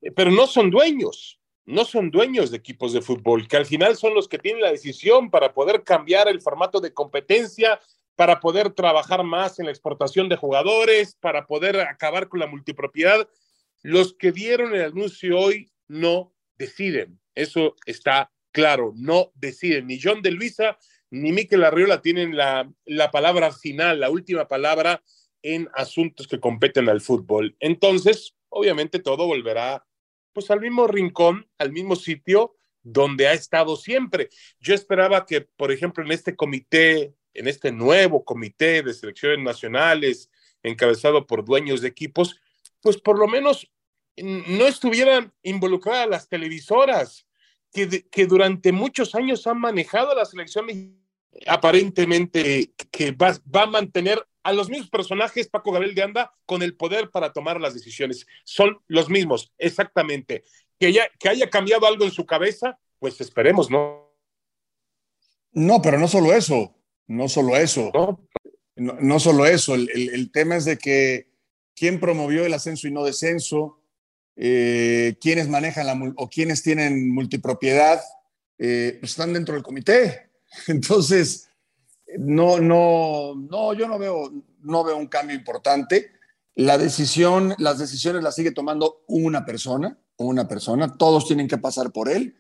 eh, 0.00 0.10
pero 0.10 0.32
no 0.32 0.48
son 0.48 0.70
dueños, 0.70 1.38
no 1.64 1.84
son 1.84 2.10
dueños 2.10 2.50
de 2.50 2.56
equipos 2.56 2.92
de 2.92 3.00
fútbol, 3.00 3.46
que 3.46 3.56
al 3.56 3.66
final 3.66 3.96
son 3.96 4.12
los 4.12 4.26
que 4.26 4.38
tienen 4.38 4.60
la 4.60 4.72
decisión 4.72 5.30
para 5.30 5.54
poder 5.54 5.84
cambiar 5.84 6.26
el 6.26 6.40
formato 6.40 6.80
de 6.80 6.92
competencia, 6.92 7.80
para 8.16 8.40
poder 8.40 8.70
trabajar 8.70 9.22
más 9.22 9.60
en 9.60 9.66
la 9.66 9.70
exportación 9.70 10.28
de 10.28 10.36
jugadores, 10.36 11.16
para 11.20 11.46
poder 11.46 11.80
acabar 11.80 12.28
con 12.28 12.40
la 12.40 12.48
multipropiedad. 12.48 13.28
Los 13.82 14.12
que 14.14 14.32
dieron 14.32 14.74
el 14.74 14.82
anuncio 14.82 15.38
hoy 15.38 15.70
no 15.86 16.34
deciden, 16.58 17.20
eso 17.36 17.76
está 17.86 18.32
claro, 18.50 18.92
no 18.96 19.30
deciden. 19.36 19.86
Ni 19.86 20.00
John 20.00 20.22
de 20.22 20.32
Luisa 20.32 20.76
ni 21.10 21.30
Miquel 21.30 21.62
Arriola 21.62 22.02
tienen 22.02 22.36
la, 22.36 22.68
la 22.84 23.12
palabra 23.12 23.52
final, 23.52 24.00
la 24.00 24.10
última 24.10 24.48
palabra 24.48 25.02
en 25.42 25.68
asuntos 25.74 26.28
que 26.28 26.40
competen 26.40 26.88
al 26.88 27.00
fútbol. 27.00 27.56
Entonces, 27.60 28.34
obviamente 28.48 28.98
todo 28.98 29.26
volverá 29.26 29.86
pues 30.32 30.50
al 30.50 30.60
mismo 30.60 30.86
rincón, 30.86 31.48
al 31.58 31.72
mismo 31.72 31.96
sitio 31.96 32.56
donde 32.82 33.28
ha 33.28 33.32
estado 33.32 33.76
siempre. 33.76 34.28
Yo 34.58 34.74
esperaba 34.74 35.26
que, 35.26 35.42
por 35.42 35.70
ejemplo, 35.72 36.04
en 36.04 36.12
este 36.12 36.34
comité, 36.34 37.14
en 37.34 37.48
este 37.48 37.70
nuevo 37.70 38.24
comité 38.24 38.82
de 38.82 38.94
selecciones 38.94 39.38
nacionales, 39.40 40.30
encabezado 40.62 41.26
por 41.26 41.44
dueños 41.44 41.80
de 41.80 41.88
equipos, 41.88 42.40
pues 42.80 42.96
por 42.98 43.18
lo 43.18 43.28
menos 43.28 43.70
no 44.16 44.66
estuvieran 44.66 45.32
involucradas 45.42 46.08
las 46.08 46.28
televisoras 46.28 47.26
que, 47.72 48.06
que 48.10 48.26
durante 48.26 48.72
muchos 48.72 49.14
años 49.14 49.46
han 49.46 49.58
manejado 49.58 50.14
la 50.14 50.24
selección 50.24 50.66
aparentemente 51.46 52.72
que 52.90 53.12
va, 53.12 53.40
a 53.54 53.66
mantener 53.66 54.24
a 54.42 54.52
los 54.52 54.68
mismos 54.68 54.90
personajes, 54.90 55.48
Paco 55.48 55.72
Gabriel 55.72 55.94
de 55.94 56.02
Anda, 56.02 56.32
con 56.46 56.62
el 56.62 56.76
poder 56.76 57.10
para 57.10 57.32
tomar 57.32 57.60
las 57.60 57.74
decisiones. 57.74 58.26
Son 58.44 58.78
los 58.88 59.08
mismos, 59.08 59.52
exactamente. 59.58 60.44
Que, 60.78 60.92
ya, 60.92 61.08
que 61.18 61.28
haya 61.28 61.48
cambiado 61.48 61.86
algo 61.86 62.04
en 62.04 62.10
su 62.10 62.26
cabeza, 62.26 62.78
pues 62.98 63.20
esperemos, 63.20 63.70
¿no? 63.70 64.12
No, 65.52 65.82
pero 65.82 65.98
no 65.98 66.08
solo 66.08 66.32
eso, 66.32 66.74
no 67.06 67.28
solo 67.28 67.56
eso. 67.56 67.90
No, 67.94 68.96
no, 69.00 69.20
solo 69.20 69.46
eso, 69.46 69.74
el, 69.74 70.30
tema 70.32 70.56
es 70.56 70.64
de 70.64 70.78
que 70.78 71.28
quién 71.76 72.00
promovió 72.00 72.46
el 72.46 72.54
ascenso 72.54 72.88
y 72.88 72.90
no 72.90 73.04
descenso, 73.04 73.80
eh, 74.34 75.14
quiénes 75.20 75.48
manejan 75.48 75.86
la, 75.86 76.14
o 76.16 76.28
quiénes 76.30 76.62
tienen 76.62 77.12
multipropiedad, 77.12 78.00
eh, 78.58 78.96
pues 78.98 79.12
están 79.12 79.34
dentro 79.34 79.54
del 79.54 79.62
comité. 79.62 80.30
Entonces, 80.68 81.50
no, 82.18 82.58
no, 82.60 83.34
no, 83.34 83.74
yo 83.74 83.88
no 83.88 83.98
veo, 83.98 84.30
no 84.60 84.84
veo 84.84 84.96
un 84.96 85.06
cambio 85.06 85.36
importante. 85.36 86.12
La 86.54 86.78
decisión, 86.78 87.54
las 87.58 87.78
decisiones 87.78 88.22
las 88.22 88.34
sigue 88.34 88.52
tomando 88.52 89.02
una 89.06 89.44
persona, 89.44 89.98
una 90.16 90.48
persona. 90.48 90.96
Todos 90.96 91.26
tienen 91.26 91.48
que 91.48 91.58
pasar 91.58 91.92
por 91.92 92.08
él, 92.08 92.36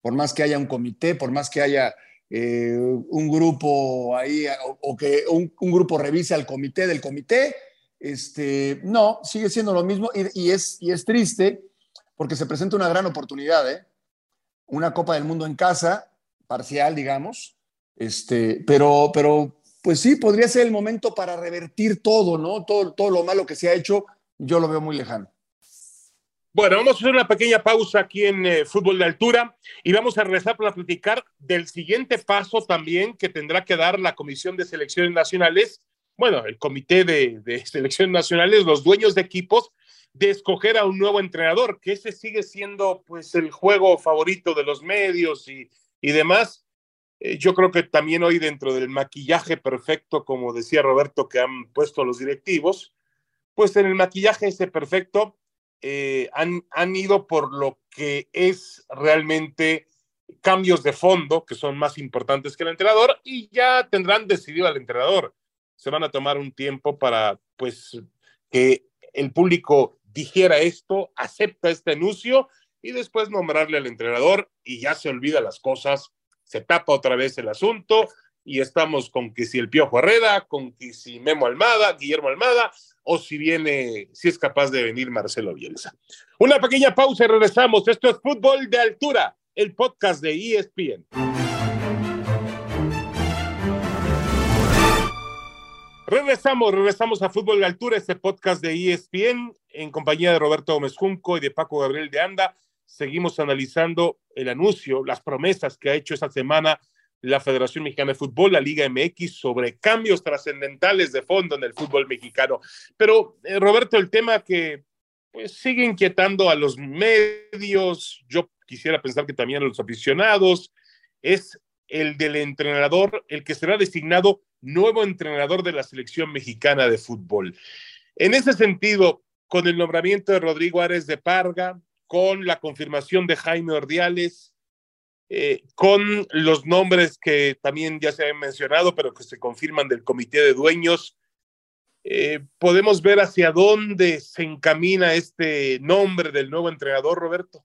por 0.00 0.14
más 0.14 0.32
que 0.32 0.42
haya 0.42 0.58
un 0.58 0.66
comité, 0.66 1.14
por 1.14 1.30
más 1.30 1.50
que 1.50 1.60
haya 1.60 1.94
eh, 2.30 2.76
un 2.78 3.28
grupo 3.28 4.16
ahí 4.16 4.46
o, 4.82 4.96
que 4.96 5.24
un, 5.28 5.52
grupo 5.72 5.98
revise 5.98 6.34
al 6.34 6.46
comité 6.46 6.86
del 6.86 7.00
comité. 7.00 7.54
Este, 7.98 8.80
no, 8.84 9.20
sigue 9.22 9.50
siendo 9.50 9.74
lo 9.74 9.84
mismo 9.84 10.08
y, 10.14 10.50
es, 10.50 10.78
y 10.80 10.90
es 10.90 11.04
triste 11.04 11.62
porque 12.16 12.36
se 12.36 12.46
presenta 12.46 12.76
una 12.76 12.88
gran 12.88 13.04
oportunidad, 13.04 13.70
¿eh? 13.70 13.86
Una 14.66 14.94
Copa 14.94 15.14
del 15.14 15.24
Mundo 15.24 15.44
en 15.44 15.54
casa 15.54 16.10
parcial, 16.46 16.94
digamos. 16.94 17.59
Este, 18.00 18.64
pero, 18.66 19.10
pero, 19.12 19.60
pues 19.82 20.00
sí, 20.00 20.16
podría 20.16 20.48
ser 20.48 20.66
el 20.66 20.72
momento 20.72 21.14
para 21.14 21.36
revertir 21.36 22.02
todo, 22.02 22.38
¿no? 22.38 22.64
Todo, 22.64 22.94
todo 22.94 23.10
lo 23.10 23.24
malo 23.24 23.44
que 23.44 23.54
se 23.54 23.68
ha 23.68 23.74
hecho, 23.74 24.06
yo 24.38 24.58
lo 24.58 24.68
veo 24.68 24.80
muy 24.80 24.96
lejano. 24.96 25.30
Bueno, 26.54 26.78
vamos 26.78 26.94
a 26.94 26.96
hacer 26.96 27.10
una 27.10 27.28
pequeña 27.28 27.62
pausa 27.62 28.00
aquí 28.00 28.24
en 28.24 28.46
eh, 28.46 28.64
Fútbol 28.64 28.98
de 28.98 29.04
Altura 29.04 29.54
y 29.84 29.92
vamos 29.92 30.16
a 30.16 30.24
regresar 30.24 30.56
para 30.56 30.74
platicar 30.74 31.22
del 31.38 31.68
siguiente 31.68 32.16
paso 32.16 32.62
también 32.62 33.18
que 33.18 33.28
tendrá 33.28 33.66
que 33.66 33.76
dar 33.76 34.00
la 34.00 34.14
Comisión 34.14 34.56
de 34.56 34.64
Selecciones 34.64 35.12
Nacionales, 35.12 35.82
bueno, 36.16 36.46
el 36.46 36.56
Comité 36.56 37.04
de, 37.04 37.40
de 37.44 37.66
Selecciones 37.66 38.14
Nacionales, 38.14 38.64
los 38.64 38.82
dueños 38.82 39.14
de 39.14 39.20
equipos, 39.20 39.72
de 40.14 40.30
escoger 40.30 40.78
a 40.78 40.86
un 40.86 40.98
nuevo 40.98 41.20
entrenador, 41.20 41.78
que 41.82 41.92
ese 41.92 42.12
sigue 42.12 42.42
siendo 42.42 43.04
pues 43.06 43.34
el 43.34 43.50
juego 43.50 43.98
favorito 43.98 44.54
de 44.54 44.64
los 44.64 44.82
medios 44.82 45.46
y, 45.48 45.68
y 46.00 46.12
demás. 46.12 46.64
Eh, 47.20 47.38
yo 47.38 47.54
creo 47.54 47.70
que 47.70 47.82
también 47.82 48.22
hoy 48.22 48.38
dentro 48.38 48.74
del 48.74 48.88
maquillaje 48.88 49.56
perfecto, 49.56 50.24
como 50.24 50.52
decía 50.52 50.82
Roberto, 50.82 51.28
que 51.28 51.38
han 51.38 51.70
puesto 51.72 52.04
los 52.04 52.18
directivos, 52.18 52.94
pues 53.54 53.76
en 53.76 53.86
el 53.86 53.94
maquillaje 53.94 54.48
ese 54.48 54.66
perfecto 54.68 55.38
eh, 55.82 56.28
han, 56.32 56.66
han 56.70 56.96
ido 56.96 57.26
por 57.26 57.52
lo 57.52 57.78
que 57.90 58.28
es 58.32 58.86
realmente 58.88 59.86
cambios 60.40 60.82
de 60.82 60.92
fondo, 60.92 61.44
que 61.44 61.54
son 61.54 61.76
más 61.76 61.98
importantes 61.98 62.56
que 62.56 62.62
el 62.62 62.70
entrenador, 62.70 63.20
y 63.24 63.48
ya 63.50 63.88
tendrán 63.90 64.26
decidido 64.26 64.66
al 64.66 64.76
entrenador. 64.76 65.34
Se 65.76 65.90
van 65.90 66.04
a 66.04 66.10
tomar 66.10 66.38
un 66.38 66.52
tiempo 66.52 66.98
para, 66.98 67.40
pues, 67.56 68.00
que 68.50 68.86
el 69.12 69.32
público 69.32 69.98
dijera 70.04 70.58
esto, 70.58 71.12
acepta 71.16 71.70
este 71.70 71.92
anuncio 71.92 72.48
y 72.82 72.92
después 72.92 73.30
nombrarle 73.30 73.78
al 73.78 73.86
entrenador 73.86 74.50
y 74.64 74.80
ya 74.80 74.94
se 74.94 75.08
olvida 75.08 75.40
las 75.40 75.60
cosas, 75.60 76.12
se 76.50 76.60
tapa 76.60 76.92
otra 76.92 77.14
vez 77.14 77.38
el 77.38 77.48
asunto 77.48 78.08
y 78.44 78.60
estamos 78.60 79.08
con 79.08 79.32
que 79.32 79.44
si 79.44 79.60
el 79.60 79.70
Piojo 79.70 80.00
Herrera, 80.00 80.40
con 80.48 80.72
que 80.72 80.92
si 80.92 81.20
Memo 81.20 81.46
Almada, 81.46 81.92
Guillermo 81.92 82.26
Almada, 82.26 82.72
o 83.04 83.18
si 83.18 83.38
viene, 83.38 84.08
si 84.12 84.28
es 84.28 84.36
capaz 84.36 84.72
de 84.72 84.82
venir 84.82 85.12
Marcelo 85.12 85.54
Bielsa. 85.54 85.94
Una 86.40 86.58
pequeña 86.58 86.92
pausa 86.92 87.24
y 87.24 87.28
regresamos. 87.28 87.86
Esto 87.86 88.10
es 88.10 88.16
Fútbol 88.20 88.68
de 88.68 88.80
Altura, 88.80 89.36
el 89.54 89.76
podcast 89.76 90.22
de 90.22 90.56
ESPN. 90.56 91.06
Regresamos, 96.08 96.74
regresamos 96.74 97.22
a 97.22 97.30
Fútbol 97.30 97.60
de 97.60 97.66
Altura, 97.66 97.96
este 97.96 98.16
podcast 98.16 98.60
de 98.60 98.92
ESPN, 98.92 99.56
en 99.68 99.92
compañía 99.92 100.32
de 100.32 100.40
Roberto 100.40 100.74
Gómez 100.74 100.96
Junco 100.96 101.36
y 101.36 101.40
de 101.40 101.52
Paco 101.52 101.78
Gabriel 101.78 102.10
de 102.10 102.20
Anda. 102.20 102.56
Seguimos 102.90 103.38
analizando 103.38 104.18
el 104.34 104.48
anuncio, 104.48 105.04
las 105.04 105.20
promesas 105.20 105.78
que 105.78 105.90
ha 105.90 105.94
hecho 105.94 106.12
esta 106.12 106.28
semana 106.28 106.78
la 107.22 107.38
Federación 107.38 107.84
Mexicana 107.84 108.12
de 108.12 108.18
Fútbol, 108.18 108.52
la 108.52 108.60
Liga 108.60 108.88
MX, 108.88 109.36
sobre 109.36 109.78
cambios 109.78 110.24
trascendentales 110.24 111.12
de 111.12 111.22
fondo 111.22 111.54
en 111.54 111.64
el 111.64 111.72
fútbol 111.72 112.08
mexicano. 112.08 112.60
Pero, 112.96 113.38
eh, 113.44 113.60
Roberto, 113.60 113.96
el 113.96 114.10
tema 114.10 114.40
que 114.40 114.84
pues, 115.30 115.52
sigue 115.52 115.84
inquietando 115.84 116.50
a 116.50 116.54
los 116.54 116.78
medios, 116.78 118.24
yo 118.28 118.50
quisiera 118.66 119.00
pensar 119.00 119.24
que 119.24 119.34
también 119.34 119.62
a 119.62 119.66
los 119.66 119.78
aficionados, 119.78 120.72
es 121.22 121.60
el 121.88 122.16
del 122.16 122.36
entrenador, 122.36 123.24
el 123.28 123.44
que 123.44 123.54
será 123.54 123.76
designado 123.76 124.42
nuevo 124.60 125.04
entrenador 125.04 125.62
de 125.62 125.72
la 125.72 125.84
selección 125.84 126.32
mexicana 126.32 126.88
de 126.88 126.98
fútbol. 126.98 127.54
En 128.16 128.34
ese 128.34 128.52
sentido, 128.52 129.22
con 129.46 129.66
el 129.68 129.76
nombramiento 129.76 130.32
de 130.32 130.40
Rodrigo 130.40 130.80
Ares 130.80 131.06
de 131.06 131.18
Parga, 131.18 131.80
con 132.10 132.44
la 132.44 132.58
confirmación 132.58 133.28
de 133.28 133.36
Jaime 133.36 133.72
Ordiales, 133.72 134.52
eh, 135.28 135.62
con 135.76 136.26
los 136.32 136.66
nombres 136.66 137.16
que 137.16 137.56
también 137.62 138.00
ya 138.00 138.10
se 138.10 138.28
han 138.28 138.36
mencionado, 138.36 138.96
pero 138.96 139.14
que 139.14 139.22
se 139.22 139.38
confirman 139.38 139.86
del 139.86 140.02
comité 140.02 140.40
de 140.40 140.52
dueños, 140.52 141.16
eh, 142.02 142.40
podemos 142.58 143.00
ver 143.00 143.20
hacia 143.20 143.52
dónde 143.52 144.18
se 144.18 144.42
encamina 144.42 145.14
este 145.14 145.78
nombre 145.82 146.32
del 146.32 146.50
nuevo 146.50 146.68
entrenador, 146.68 147.16
Roberto. 147.16 147.64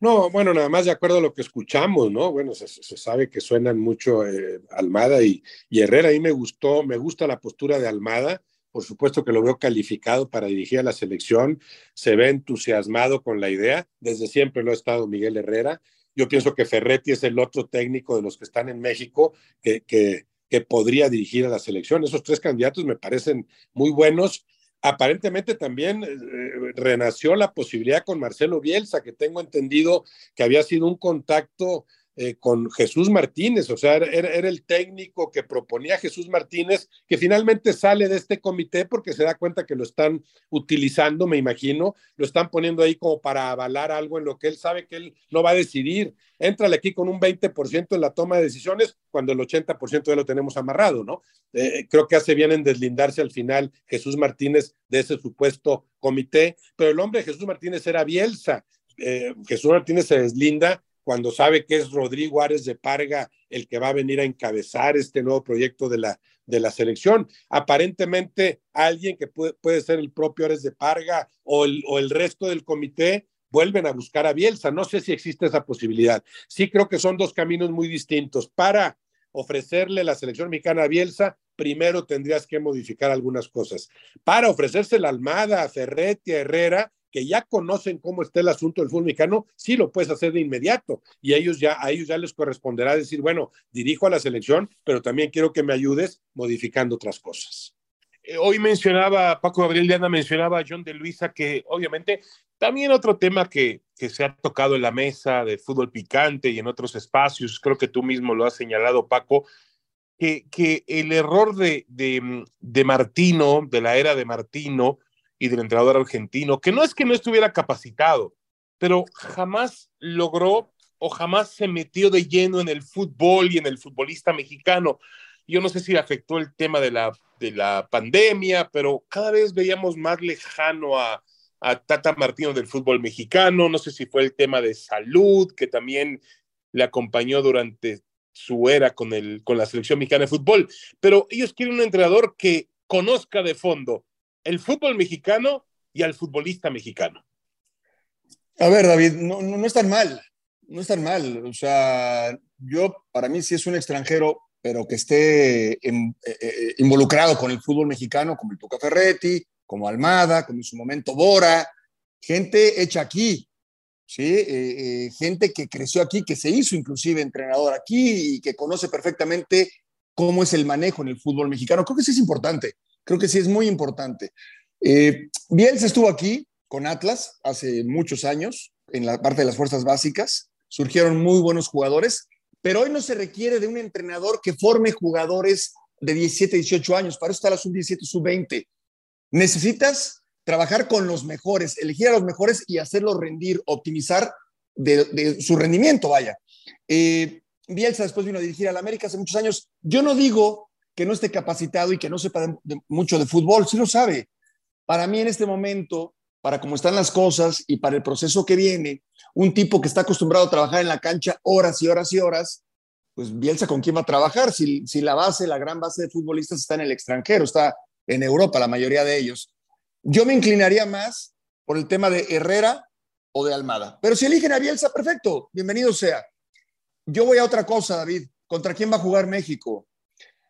No, 0.00 0.28
bueno, 0.28 0.52
nada 0.52 0.68
más 0.68 0.86
de 0.86 0.90
acuerdo 0.90 1.18
a 1.18 1.20
lo 1.20 1.32
que 1.32 1.42
escuchamos, 1.42 2.10
¿no? 2.10 2.32
Bueno, 2.32 2.54
se, 2.54 2.66
sabe 2.96 3.30
que 3.30 3.40
suenan 3.40 3.78
mucho 3.78 4.26
eh, 4.26 4.62
Almada 4.70 5.22
y, 5.22 5.44
y, 5.70 5.80
Herrera. 5.80 6.08
Ahí 6.08 6.18
me 6.18 6.32
gustó, 6.32 6.82
me 6.82 6.96
gusta 6.96 7.28
la 7.28 7.38
postura 7.38 7.78
de 7.78 7.86
Almada. 7.86 8.42
Por 8.76 8.84
supuesto 8.84 9.24
que 9.24 9.32
lo 9.32 9.42
veo 9.42 9.58
calificado 9.58 10.28
para 10.28 10.48
dirigir 10.48 10.80
a 10.80 10.82
la 10.82 10.92
selección. 10.92 11.62
Se 11.94 12.14
ve 12.14 12.28
entusiasmado 12.28 13.22
con 13.22 13.40
la 13.40 13.48
idea. 13.48 13.88
Desde 14.00 14.26
siempre 14.26 14.62
lo 14.62 14.70
ha 14.70 14.74
estado 14.74 15.06
Miguel 15.06 15.38
Herrera. 15.38 15.80
Yo 16.14 16.28
pienso 16.28 16.54
que 16.54 16.66
Ferretti 16.66 17.12
es 17.12 17.24
el 17.24 17.38
otro 17.38 17.64
técnico 17.68 18.16
de 18.16 18.20
los 18.20 18.36
que 18.36 18.44
están 18.44 18.68
en 18.68 18.80
México 18.80 19.32
que, 19.62 19.80
que, 19.80 20.26
podría 20.68 21.08
dirigir 21.08 21.46
a 21.46 21.48
la 21.48 21.58
selección. 21.58 22.04
Esos 22.04 22.22
tres 22.22 22.38
candidatos 22.38 22.84
me 22.84 22.96
parecen 22.96 23.48
muy 23.72 23.90
buenos. 23.92 24.44
Aparentemente 24.82 25.54
también 25.54 26.04
eh, 26.04 26.10
renació 26.74 27.34
la 27.34 27.54
posibilidad 27.54 28.04
con 28.04 28.20
Marcelo 28.20 28.60
Bielsa, 28.60 29.02
que 29.02 29.12
tengo 29.12 29.40
entendido 29.40 30.04
que 30.34 30.42
había 30.42 30.62
sido 30.62 30.86
un 30.86 30.98
contacto 30.98 31.86
eh, 32.18 32.36
con 32.36 32.70
Jesús 32.70 33.10
Martínez, 33.10 33.68
o 33.68 33.76
sea, 33.76 33.96
era, 33.96 34.30
el 34.30 34.62
técnico 34.62 35.30
que 35.30 35.42
proponía 35.42 35.98
Jesús 35.98 36.30
Martínez, 36.30 36.88
que 37.06 37.18
finalmente 37.18 37.74
sale 37.74 38.08
de 38.08 38.16
este 38.16 38.40
comité 38.40 38.86
porque 38.86 39.12
se 39.12 39.24
da 39.24 39.34
cuenta 39.34 39.66
que 39.66 39.74
lo 39.74 39.82
están 39.82 40.24
utilizando, 40.48 41.26
me 41.26 41.36
imagino, 41.36 41.94
lo 42.16 42.24
están 42.24 42.50
poniendo 42.50 42.82
ahí 42.82 42.94
como 42.94 43.20
para 43.20 43.50
avalar 43.50 43.92
algo 43.92 44.16
en 44.16 44.24
lo 44.24 44.38
que 44.38 44.48
él 44.48 44.56
sabe 44.56 44.86
que 44.86 44.96
él 44.96 45.14
no 45.30 45.42
va 45.42 45.50
a 45.50 45.54
decidir. 45.54 46.14
Éntrale 46.38 46.76
aquí 46.76 46.94
con 46.94 47.10
un 47.10 47.20
20% 47.20 47.86
en 47.90 48.00
la 48.00 48.14
toma 48.14 48.36
de 48.36 48.44
decisiones 48.44 48.96
cuando 49.10 49.34
el 49.34 49.38
80% 49.38 50.04
ya 50.04 50.16
lo 50.16 50.24
tenemos 50.24 50.56
amarrado, 50.56 51.04
¿no? 51.04 51.20
Eh, 51.52 51.86
creo 51.86 52.08
que 52.08 52.16
hace 52.16 52.34
bien 52.34 52.50
en 52.50 52.64
deslindarse 52.64 53.20
al 53.20 53.30
final 53.30 53.72
Jesús 53.86 54.16
Martínez 54.16 54.74
de 54.88 55.00
ese 55.00 55.18
supuesto 55.18 55.84
comité, 56.00 56.56
pero 56.76 56.90
el 56.90 57.00
hombre 57.00 57.20
de 57.20 57.26
Jesús 57.26 57.46
Martínez 57.46 57.86
era 57.86 58.04
Bielsa. 58.04 58.64
Eh, 58.96 59.34
Jesús 59.46 59.70
Martínez 59.70 60.06
se 60.06 60.18
deslinda 60.18 60.82
cuando 61.06 61.30
sabe 61.30 61.64
que 61.64 61.76
es 61.76 61.92
Rodrigo 61.92 62.42
Árez 62.42 62.64
de 62.64 62.74
Parga 62.74 63.30
el 63.48 63.68
que 63.68 63.78
va 63.78 63.90
a 63.90 63.92
venir 63.92 64.18
a 64.18 64.24
encabezar 64.24 64.96
este 64.96 65.22
nuevo 65.22 65.44
proyecto 65.44 65.88
de 65.88 65.98
la, 65.98 66.18
de 66.46 66.58
la 66.58 66.72
selección. 66.72 67.28
Aparentemente, 67.48 68.60
alguien 68.72 69.16
que 69.16 69.28
puede, 69.28 69.52
puede 69.52 69.82
ser 69.82 70.00
el 70.00 70.10
propio 70.10 70.46
Árez 70.46 70.64
de 70.64 70.72
Parga 70.72 71.28
o 71.44 71.64
el, 71.64 71.84
o 71.86 72.00
el 72.00 72.10
resto 72.10 72.48
del 72.48 72.64
comité 72.64 73.28
vuelven 73.50 73.86
a 73.86 73.92
buscar 73.92 74.26
a 74.26 74.32
Bielsa. 74.32 74.72
No 74.72 74.82
sé 74.82 75.00
si 75.00 75.12
existe 75.12 75.46
esa 75.46 75.64
posibilidad. 75.64 76.24
Sí 76.48 76.68
creo 76.68 76.88
que 76.88 76.98
son 76.98 77.16
dos 77.16 77.32
caminos 77.32 77.70
muy 77.70 77.86
distintos. 77.86 78.48
Para 78.48 78.98
ofrecerle 79.30 80.02
la 80.02 80.16
selección 80.16 80.50
mexicana 80.50 80.82
a 80.82 80.88
Bielsa, 80.88 81.38
primero 81.54 82.04
tendrías 82.04 82.48
que 82.48 82.58
modificar 82.58 83.12
algunas 83.12 83.46
cosas. 83.46 83.90
Para 84.24 84.50
ofrecerse 84.50 84.98
la 84.98 85.10
Almada, 85.10 85.62
a 85.62 85.68
Ferretti, 85.68 86.32
a 86.32 86.40
Herrera, 86.40 86.92
que 87.16 87.26
ya 87.26 87.40
conocen 87.40 87.96
cómo 87.96 88.20
está 88.20 88.40
el 88.40 88.48
asunto 88.48 88.82
del 88.82 88.90
fútbol 88.90 89.04
mexicano, 89.04 89.46
sí 89.56 89.74
lo 89.74 89.90
puedes 89.90 90.10
hacer 90.10 90.34
de 90.34 90.40
inmediato. 90.40 91.00
Y 91.22 91.32
a 91.32 91.38
ellos 91.38 91.58
ya, 91.58 91.78
a 91.80 91.90
ellos 91.90 92.08
ya 92.08 92.18
les 92.18 92.34
corresponderá 92.34 92.94
decir, 92.94 93.22
bueno, 93.22 93.52
dirijo 93.70 94.06
a 94.06 94.10
la 94.10 94.18
selección, 94.18 94.68
pero 94.84 95.00
también 95.00 95.30
quiero 95.30 95.50
que 95.50 95.62
me 95.62 95.72
ayudes 95.72 96.20
modificando 96.34 96.96
otras 96.96 97.18
cosas. 97.18 97.74
Eh, 98.22 98.36
hoy 98.36 98.58
mencionaba, 98.58 99.40
Paco 99.40 99.62
Gabriel 99.62 99.86
Diana 99.86 100.10
mencionaba 100.10 100.58
a 100.58 100.64
John 100.68 100.84
de 100.84 100.92
Luisa, 100.92 101.32
que 101.32 101.64
obviamente 101.68 102.20
también 102.58 102.92
otro 102.92 103.16
tema 103.16 103.48
que, 103.48 103.80
que 103.96 104.10
se 104.10 104.22
ha 104.22 104.36
tocado 104.36 104.76
en 104.76 104.82
la 104.82 104.92
mesa 104.92 105.42
de 105.42 105.56
fútbol 105.56 105.90
picante 105.90 106.50
y 106.50 106.58
en 106.58 106.66
otros 106.66 106.96
espacios, 106.96 107.58
creo 107.60 107.78
que 107.78 107.88
tú 107.88 108.02
mismo 108.02 108.34
lo 108.34 108.44
has 108.44 108.56
señalado, 108.56 109.08
Paco, 109.08 109.46
que, 110.18 110.46
que 110.50 110.84
el 110.86 111.12
error 111.12 111.56
de, 111.56 111.86
de, 111.88 112.44
de 112.60 112.84
Martino, 112.84 113.66
de 113.66 113.80
la 113.80 113.96
era 113.96 114.14
de 114.14 114.26
Martino, 114.26 114.98
y 115.38 115.48
del 115.48 115.60
entrenador 115.60 115.96
argentino, 115.96 116.60
que 116.60 116.72
no 116.72 116.82
es 116.82 116.94
que 116.94 117.04
no 117.04 117.14
estuviera 117.14 117.52
capacitado, 117.52 118.34
pero 118.78 119.04
jamás 119.14 119.90
logró 119.98 120.72
o 120.98 121.10
jamás 121.10 121.54
se 121.54 121.68
metió 121.68 122.10
de 122.10 122.26
lleno 122.26 122.60
en 122.60 122.68
el 122.68 122.82
fútbol 122.82 123.52
y 123.52 123.58
en 123.58 123.66
el 123.66 123.78
futbolista 123.78 124.32
mexicano. 124.32 124.98
Yo 125.46 125.60
no 125.60 125.68
sé 125.68 125.80
si 125.80 125.96
afectó 125.96 126.38
el 126.38 126.54
tema 126.54 126.80
de 126.80 126.90
la, 126.90 127.12
de 127.38 127.52
la 127.52 127.88
pandemia, 127.90 128.70
pero 128.72 129.04
cada 129.08 129.30
vez 129.30 129.52
veíamos 129.52 129.96
más 129.96 130.20
lejano 130.20 130.98
a, 130.98 131.22
a 131.60 131.76
Tata 131.78 132.14
Martino 132.16 132.52
del 132.52 132.66
fútbol 132.66 133.00
mexicano. 133.00 133.68
No 133.68 133.78
sé 133.78 133.90
si 133.90 134.06
fue 134.06 134.22
el 134.22 134.34
tema 134.34 134.60
de 134.60 134.74
salud, 134.74 135.52
que 135.54 135.66
también 135.66 136.20
le 136.72 136.84
acompañó 136.84 137.42
durante 137.42 138.00
su 138.32 138.68
era 138.68 138.94
con, 138.94 139.12
el, 139.12 139.42
con 139.44 139.56
la 139.56 139.66
selección 139.66 139.98
mexicana 139.98 140.24
de 140.24 140.28
fútbol. 140.28 140.68
Pero 141.00 141.26
ellos 141.30 141.52
quieren 141.54 141.76
un 141.76 141.82
entrenador 141.82 142.36
que 142.36 142.68
conozca 142.86 143.42
de 143.42 143.54
fondo 143.54 144.04
el 144.46 144.60
fútbol 144.60 144.96
mexicano 144.96 145.66
y 145.92 146.02
al 146.02 146.14
futbolista 146.14 146.70
mexicano. 146.70 147.24
A 148.58 148.68
ver, 148.68 148.86
David, 148.86 149.12
no, 149.12 149.42
no, 149.42 149.66
es 149.66 149.72
tan 149.72 149.88
mal, 149.88 150.20
no 150.68 150.80
es 150.80 150.86
tan 150.86 151.02
mal. 151.02 151.44
O 151.44 151.52
sea, 151.52 152.36
yo, 152.58 153.04
para 153.12 153.28
mí 153.28 153.42
sí 153.42 153.54
es 153.54 153.66
un 153.66 153.74
extranjero, 153.74 154.40
pero 154.62 154.86
que 154.86 154.94
esté 154.94 155.72
eh, 155.72 156.12
eh, 156.24 156.74
involucrado 156.78 157.36
con 157.36 157.50
el 157.50 157.60
fútbol 157.60 157.86
mexicano, 157.86 158.36
como 158.36 158.52
el 158.52 158.58
Tuca 158.58 158.78
Ferretti, 158.78 159.42
como 159.66 159.88
Almada, 159.88 160.46
como 160.46 160.58
en 160.58 160.64
su 160.64 160.76
momento 160.76 161.14
Bora, 161.14 161.68
gente 162.20 162.80
hecha 162.80 163.02
aquí, 163.02 163.48
¿sí? 164.06 164.34
Eh, 164.38 165.10
gente 165.18 165.52
que 165.52 165.68
creció 165.68 166.00
aquí, 166.00 166.24
que 166.24 166.36
se 166.36 166.48
hizo 166.48 166.76
inclusive 166.76 167.20
entrenador 167.20 167.74
aquí 167.74 168.36
y 168.36 168.40
que 168.40 168.54
conoce 168.54 168.88
perfectamente 168.88 169.70
cómo 170.14 170.42
es 170.42 170.54
el 170.54 170.64
manejo 170.64 171.02
en 171.02 171.08
el 171.08 171.20
fútbol 171.20 171.48
mexicano. 171.48 171.84
Creo 171.84 171.96
que 171.96 172.02
sí 172.02 172.12
es 172.12 172.18
importante. 172.18 172.74
Creo 173.06 173.20
que 173.20 173.28
sí 173.28 173.38
es 173.38 173.46
muy 173.46 173.68
importante. 173.68 174.32
Eh, 174.80 175.28
Bielsa 175.48 175.86
estuvo 175.86 176.08
aquí 176.08 176.46
con 176.66 176.86
Atlas 176.86 177.38
hace 177.44 177.84
muchos 177.84 178.24
años, 178.24 178.72
en 178.92 179.06
la 179.06 179.22
parte 179.22 179.42
de 179.42 179.46
las 179.46 179.56
fuerzas 179.56 179.84
básicas. 179.84 180.50
Surgieron 180.68 181.22
muy 181.22 181.40
buenos 181.40 181.68
jugadores, 181.68 182.28
pero 182.60 182.80
hoy 182.80 182.90
no 182.90 183.00
se 183.00 183.14
requiere 183.14 183.60
de 183.60 183.68
un 183.68 183.76
entrenador 183.76 184.40
que 184.42 184.54
forme 184.54 184.90
jugadores 184.90 185.72
de 186.00 186.14
17, 186.14 186.56
18 186.56 186.96
años. 186.96 187.16
Para 187.16 187.30
eso 187.30 187.38
está 187.38 187.50
la 187.50 187.56
sub-17, 187.56 188.00
sub-20. 188.02 188.66
Necesitas 189.30 190.22
trabajar 190.42 190.88
con 190.88 191.06
los 191.06 191.24
mejores, 191.24 191.78
elegir 191.78 192.08
a 192.08 192.12
los 192.12 192.24
mejores 192.24 192.64
y 192.66 192.78
hacerlos 192.78 193.20
rendir, 193.20 193.62
optimizar 193.66 194.34
de, 194.74 195.40
su 195.40 195.54
rendimiento, 195.56 196.08
vaya. 196.08 196.36
Eh, 196.88 197.40
Bielsa 197.68 198.02
después 198.02 198.26
vino 198.26 198.38
a 198.38 198.42
dirigir 198.42 198.68
al 198.68 198.76
América 198.76 199.06
hace 199.06 199.16
muchos 199.16 199.36
años. 199.36 199.68
Yo 199.80 200.02
no 200.02 200.16
digo 200.16 200.65
que 200.96 201.04
no 201.04 201.12
esté 201.12 201.30
capacitado 201.30 201.92
y 201.92 201.98
que 201.98 202.08
no 202.08 202.18
sepa 202.18 202.58
mucho 202.88 203.18
de 203.18 203.26
fútbol, 203.26 203.68
sí 203.68 203.76
lo 203.76 203.86
sabe. 203.86 204.30
Para 204.86 205.06
mí 205.06 205.20
en 205.20 205.28
este 205.28 205.44
momento, 205.44 206.14
para 206.40 206.58
cómo 206.58 206.74
están 206.74 206.94
las 206.94 207.10
cosas 207.10 207.62
y 207.66 207.76
para 207.76 207.96
el 207.96 208.02
proceso 208.02 208.46
que 208.46 208.56
viene, 208.56 209.02
un 209.34 209.52
tipo 209.52 209.80
que 209.80 209.88
está 209.88 210.00
acostumbrado 210.00 210.46
a 210.46 210.50
trabajar 210.50 210.80
en 210.80 210.88
la 210.88 210.98
cancha 210.98 211.38
horas 211.42 211.82
y 211.82 211.88
horas 211.88 212.12
y 212.14 212.18
horas, 212.18 212.64
pues 213.14 213.38
Bielsa 213.38 213.66
con 213.66 213.82
quién 213.82 213.96
va 213.96 214.00
a 214.00 214.06
trabajar 214.06 214.52
si, 214.52 214.86
si 214.86 215.02
la 215.02 215.14
base, 215.14 215.46
la 215.46 215.58
gran 215.58 215.80
base 215.80 216.02
de 216.02 216.10
futbolistas 216.10 216.60
está 216.60 216.74
en 216.74 216.82
el 216.82 216.92
extranjero, 216.92 217.44
está 217.44 217.76
en 218.06 218.22
Europa, 218.22 218.58
la 218.58 218.68
mayoría 218.68 219.04
de 219.04 219.18
ellos. 219.18 219.52
Yo 220.02 220.24
me 220.24 220.34
inclinaría 220.34 220.86
más 220.86 221.34
por 221.66 221.76
el 221.76 221.88
tema 221.88 222.08
de 222.08 222.26
Herrera 222.30 222.88
o 223.32 223.44
de 223.44 223.52
Almada. 223.52 223.98
Pero 224.00 224.16
si 224.16 224.24
eligen 224.24 224.52
a 224.52 224.58
Bielsa, 224.58 224.90
perfecto, 224.92 225.50
bienvenido 225.52 225.92
sea. 225.92 226.24
Yo 227.04 227.26
voy 227.26 227.36
a 227.38 227.44
otra 227.44 227.66
cosa, 227.66 227.96
David. 227.96 228.28
¿Contra 228.46 228.72
quién 228.72 228.90
va 228.90 228.96
a 228.96 229.00
jugar 229.00 229.26
México? 229.26 229.86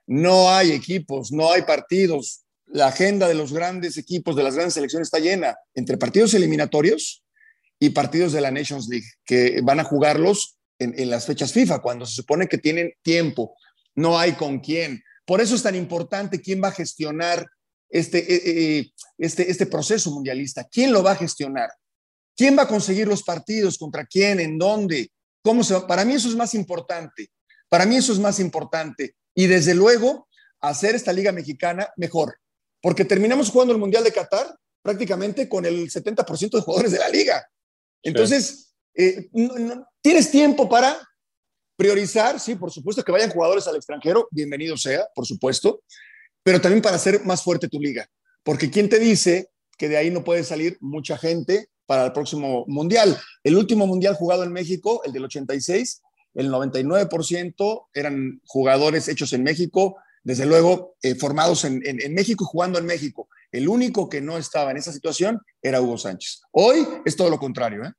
No 0.07 0.51
hay 0.51 0.73
equipos, 0.73 1.33
no 1.33 1.53
hay 1.53 1.63
partidos. 1.63 2.45
La 2.67 2.89
agenda 2.89 3.29
de 3.29 3.35
los 3.35 3.53
grandes 3.53 3.97
equipos, 3.97 4.37
de 4.37 4.43
las 4.43 4.55
grandes 4.55 4.75
selecciones 4.75 5.07
está 5.07 5.19
llena 5.19 5.57
entre 5.75 5.99
partidos 5.99 6.35
eliminatorios 6.35 7.25
y 7.79 7.91
partidos 7.91 8.33
de 8.33 8.41
la 8.41 8.51
Nations 8.51 8.89
League, 8.89 9.07
que 9.25 9.61
van 9.63 9.81
a 9.81 9.85
jugarlos 9.85 10.57
en, 10.79 11.11
las 11.11 11.27
fechas 11.27 11.53
FIFA, 11.53 11.81
cuando 11.81 12.07
se 12.07 12.15
supone 12.15 12.49
que 12.49 12.59
tienen 12.59 12.93
tiempo. 13.03 13.57
No 13.95 14.19
hay 14.19 14.33
con 14.33 14.61
quién. 14.61 15.03
Por 15.25 15.41
eso 15.41 15.55
es 15.55 15.63
tan 15.63 15.75
importante 15.75 16.41
quién 16.41 16.63
va 16.63 16.69
a 16.69 16.73
gestionar 16.73 17.47
este, 17.89 18.19
eh, 18.19 18.43
eh, 18.79 18.91
este, 19.19 19.51
este 19.51 19.67
proceso 19.67 20.11
mundialista. 20.11 20.65
¿Quién 20.71 20.93
lo 20.93 21.03
va 21.03 21.13
a 21.13 21.17
gestionar? 21.17 21.71
¿Quién 22.37 22.57
va 22.57 22.65
a 22.65 22.69
conseguir 22.69 23.09
los 23.09 23.23
partidos? 23.23 23.79
¿Contra 23.79 24.05
quién? 24.05 24.41
¿En 24.41 24.59
dónde? 24.59 25.11
¿Cómo? 25.43 25.63
Para 25.87 26.05
mí 26.05 26.15
eso 26.15 26.29
es 26.29 26.37
más 26.37 26.55
importante. 26.55 27.31
Para 27.69 27.87
mí 27.87 27.97
eso 27.97 28.13
es 28.13 28.19
más 28.19 28.39
importante. 28.39 29.15
Y 29.39 29.47
desde 29.47 29.75
luego, 29.75 30.27
hacer 30.61 30.95
esta 30.95 31.13
liga 31.13 31.31
mexicana 31.31 31.93
mejor. 31.97 32.39
Porque 32.81 33.05
terminamos 33.05 33.51
jugando 33.51 33.75
el 33.75 33.81
Mundial 33.81 34.03
de 34.03 34.13
Qatar 34.13 34.57
prácticamente 34.83 35.49
con 35.49 35.67
el 35.67 35.91
70% 35.91 36.51
de 36.51 36.61
jugadores 36.63 36.93
de 36.93 36.99
la 36.99 37.09
liga. 37.09 37.47
Entonces, 38.03 38.75
eh, 38.95 39.29
tienes 40.01 40.31
tiempo 40.31 40.69
para 40.69 40.99
priorizar, 41.77 42.41
sí, 42.41 42.55
por 42.55 42.71
supuesto 42.71 43.03
que 43.03 43.13
vayan 43.13 43.31
jugadores 43.31 43.67
al 43.67 43.77
extranjero, 43.77 44.27
bienvenido 44.31 44.77
sea, 44.77 45.07
por 45.15 45.27
supuesto, 45.27 45.83
pero 46.43 46.61
también 46.61 46.81
para 46.81 46.97
hacer 46.97 47.23
más 47.25 47.43
fuerte 47.43 47.69
tu 47.69 47.79
liga. 47.79 48.09
Porque 48.43 48.71
¿quién 48.71 48.89
te 48.89 48.99
dice 48.99 49.51
que 49.77 49.89
de 49.89 49.99
ahí 49.99 50.11
no 50.11 50.25
puede 50.25 50.45
salir 50.45 50.79
mucha 50.81 51.19
gente 51.19 51.69
para 51.85 52.07
el 52.07 52.13
próximo 52.13 52.65
mundial? 52.69 53.21
El 53.43 53.57
último 53.57 53.87
mundial 53.87 54.15
jugado 54.15 54.45
en 54.45 54.53
México, 54.53 55.03
el 55.05 55.13
del 55.13 55.25
86, 55.25 56.03
el 56.37 56.51
99% 56.51 57.89
eran 57.93 58.41
jugadores 58.47 59.09
hechos 59.09 59.33
en 59.33 59.43
México, 59.43 59.97
desde 60.23 60.47
luego 60.47 60.97
eh, 61.03 61.15
formados 61.15 61.65
en, 61.65 61.83
México 62.15 62.45
y 62.45 62.51
jugando 62.51 62.79
en 62.79 62.87
México. 62.87 63.29
El 63.51 63.69
único 63.69 64.09
que 64.09 64.21
no 64.21 64.39
estaba 64.39 64.71
en 64.71 64.77
esa 64.77 64.93
situación 64.93 65.41
era 65.63 65.81
Hugo 65.81 65.99
Sánchez. 65.99 66.43
Hoy 66.53 66.87
es 67.05 67.17
todo 67.17 67.31
lo 67.31 67.39
contrario. 67.39 67.85
¿eh? 67.85 67.93